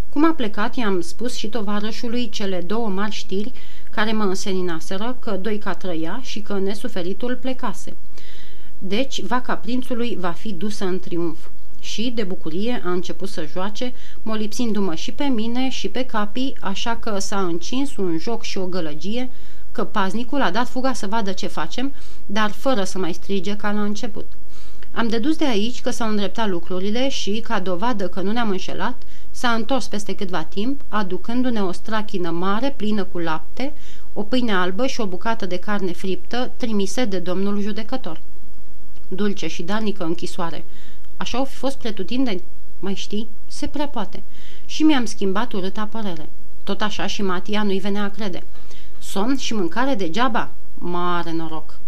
Cum 0.10 0.25
a 0.25 0.34
plecat, 0.34 0.75
i-am 0.75 1.02
spus 1.02 1.36
și 1.36 1.47
tovarășului 1.47 2.30
cele 2.30 2.62
două 2.62 2.88
mari 2.88 3.12
știri 3.12 3.52
care 3.91 4.12
mă 4.12 4.23
înseninaseră 4.23 5.17
că 5.19 5.32
Doica 5.32 5.73
trăia 5.73 6.19
și 6.23 6.39
că 6.39 6.60
nesuferitul 6.60 7.36
plecase. 7.36 7.95
Deci, 8.78 9.21
vaca 9.21 9.56
prințului 9.56 10.17
va 10.19 10.32
fi 10.32 10.54
dusă 10.54 10.86
în 10.86 10.99
triumf. 10.99 11.39
Și, 11.80 12.12
de 12.15 12.24
bucurie, 12.24 12.82
a 12.86 12.92
început 12.92 13.30
să 13.30 13.48
joace, 13.52 13.94
molipsindu-mă 14.22 14.96
și 14.96 15.12
pe 15.12 15.24
mine 15.24 15.70
și 15.70 15.88
pe 15.88 16.06
capii, 16.06 16.56
așa 16.62 16.96
că 16.96 17.20
s-a 17.20 17.39
încins 17.39 17.98
un 17.98 18.18
joc 18.18 18.44
și 18.44 18.58
o 18.58 18.65
gălăgie, 18.65 19.30
că 19.72 19.84
paznicul 19.84 20.42
a 20.42 20.52
dat 20.52 20.68
fuga 20.68 20.94
să 20.94 21.08
vadă 21.08 21.32
ce 21.32 21.48
facem, 21.48 21.94
dar 22.26 22.52
fără 22.52 22.84
să 22.84 22.98
mai 22.98 23.13
strige 23.13 23.56
ca 23.56 23.72
la 23.72 23.84
început. 23.84 24.26
Am 24.92 25.08
dedus 25.08 25.36
de 25.36 25.46
aici 25.46 25.82
că 25.82 25.89
s-au 25.89 26.10
îndreptat 26.10 26.50
lucrurile 26.50 27.10
și, 27.10 27.39
ca 27.39 27.60
dovadă 27.60 28.08
că 28.08 28.22
nu 28.22 28.32
ne-am 28.32 28.50
înșelat, 28.50 29.02
s-a 29.32 29.50
întors 29.50 29.88
peste 29.88 30.15
câtva 30.15 30.44
timp, 30.44 30.82
aducându-ne 30.88 31.62
o 31.62 31.72
strachină 31.72 32.30
mare, 32.30 32.74
plină 32.78 33.04
cu 33.04 33.18
lapte, 33.18 33.74
o 34.13 34.24
pâine 34.24 34.54
albă 34.54 34.88
și 34.88 35.02
o 35.02 35.06
bucată 35.06 35.46
de 35.46 35.58
carne 35.58 35.92
friptă, 35.92 36.52
trimise 36.58 37.06
de 37.06 37.20
domnul 37.20 37.62
judecător. 37.62 38.22
Dulce 39.08 39.48
și 39.48 39.63
darnică 39.63 40.04
închisoare. 40.04 40.65
Așa 41.19 41.38
au 41.38 41.45
fi 41.45 41.55
fost 41.55 41.77
pretutindeni, 41.77 42.43
mai 42.79 42.95
știi? 42.95 43.27
Se 43.47 43.67
prea 43.67 43.88
poate. 43.88 44.23
Și 44.65 44.84
mi-am 44.84 45.05
schimbat 45.05 45.53
urâta 45.53 45.86
părere. 45.86 46.29
Tot 46.63 46.82
așa 46.82 47.08
și 47.08 47.21
Matia 47.21 47.63
nu-i 47.63 47.79
venea 47.79 48.03
a 48.03 48.10
crede. 48.10 48.43
Somn 48.99 49.38
și 49.38 49.53
mâncare 49.53 49.95
degeaba? 49.95 50.49
Mare 50.77 51.32
noroc! 51.32 51.79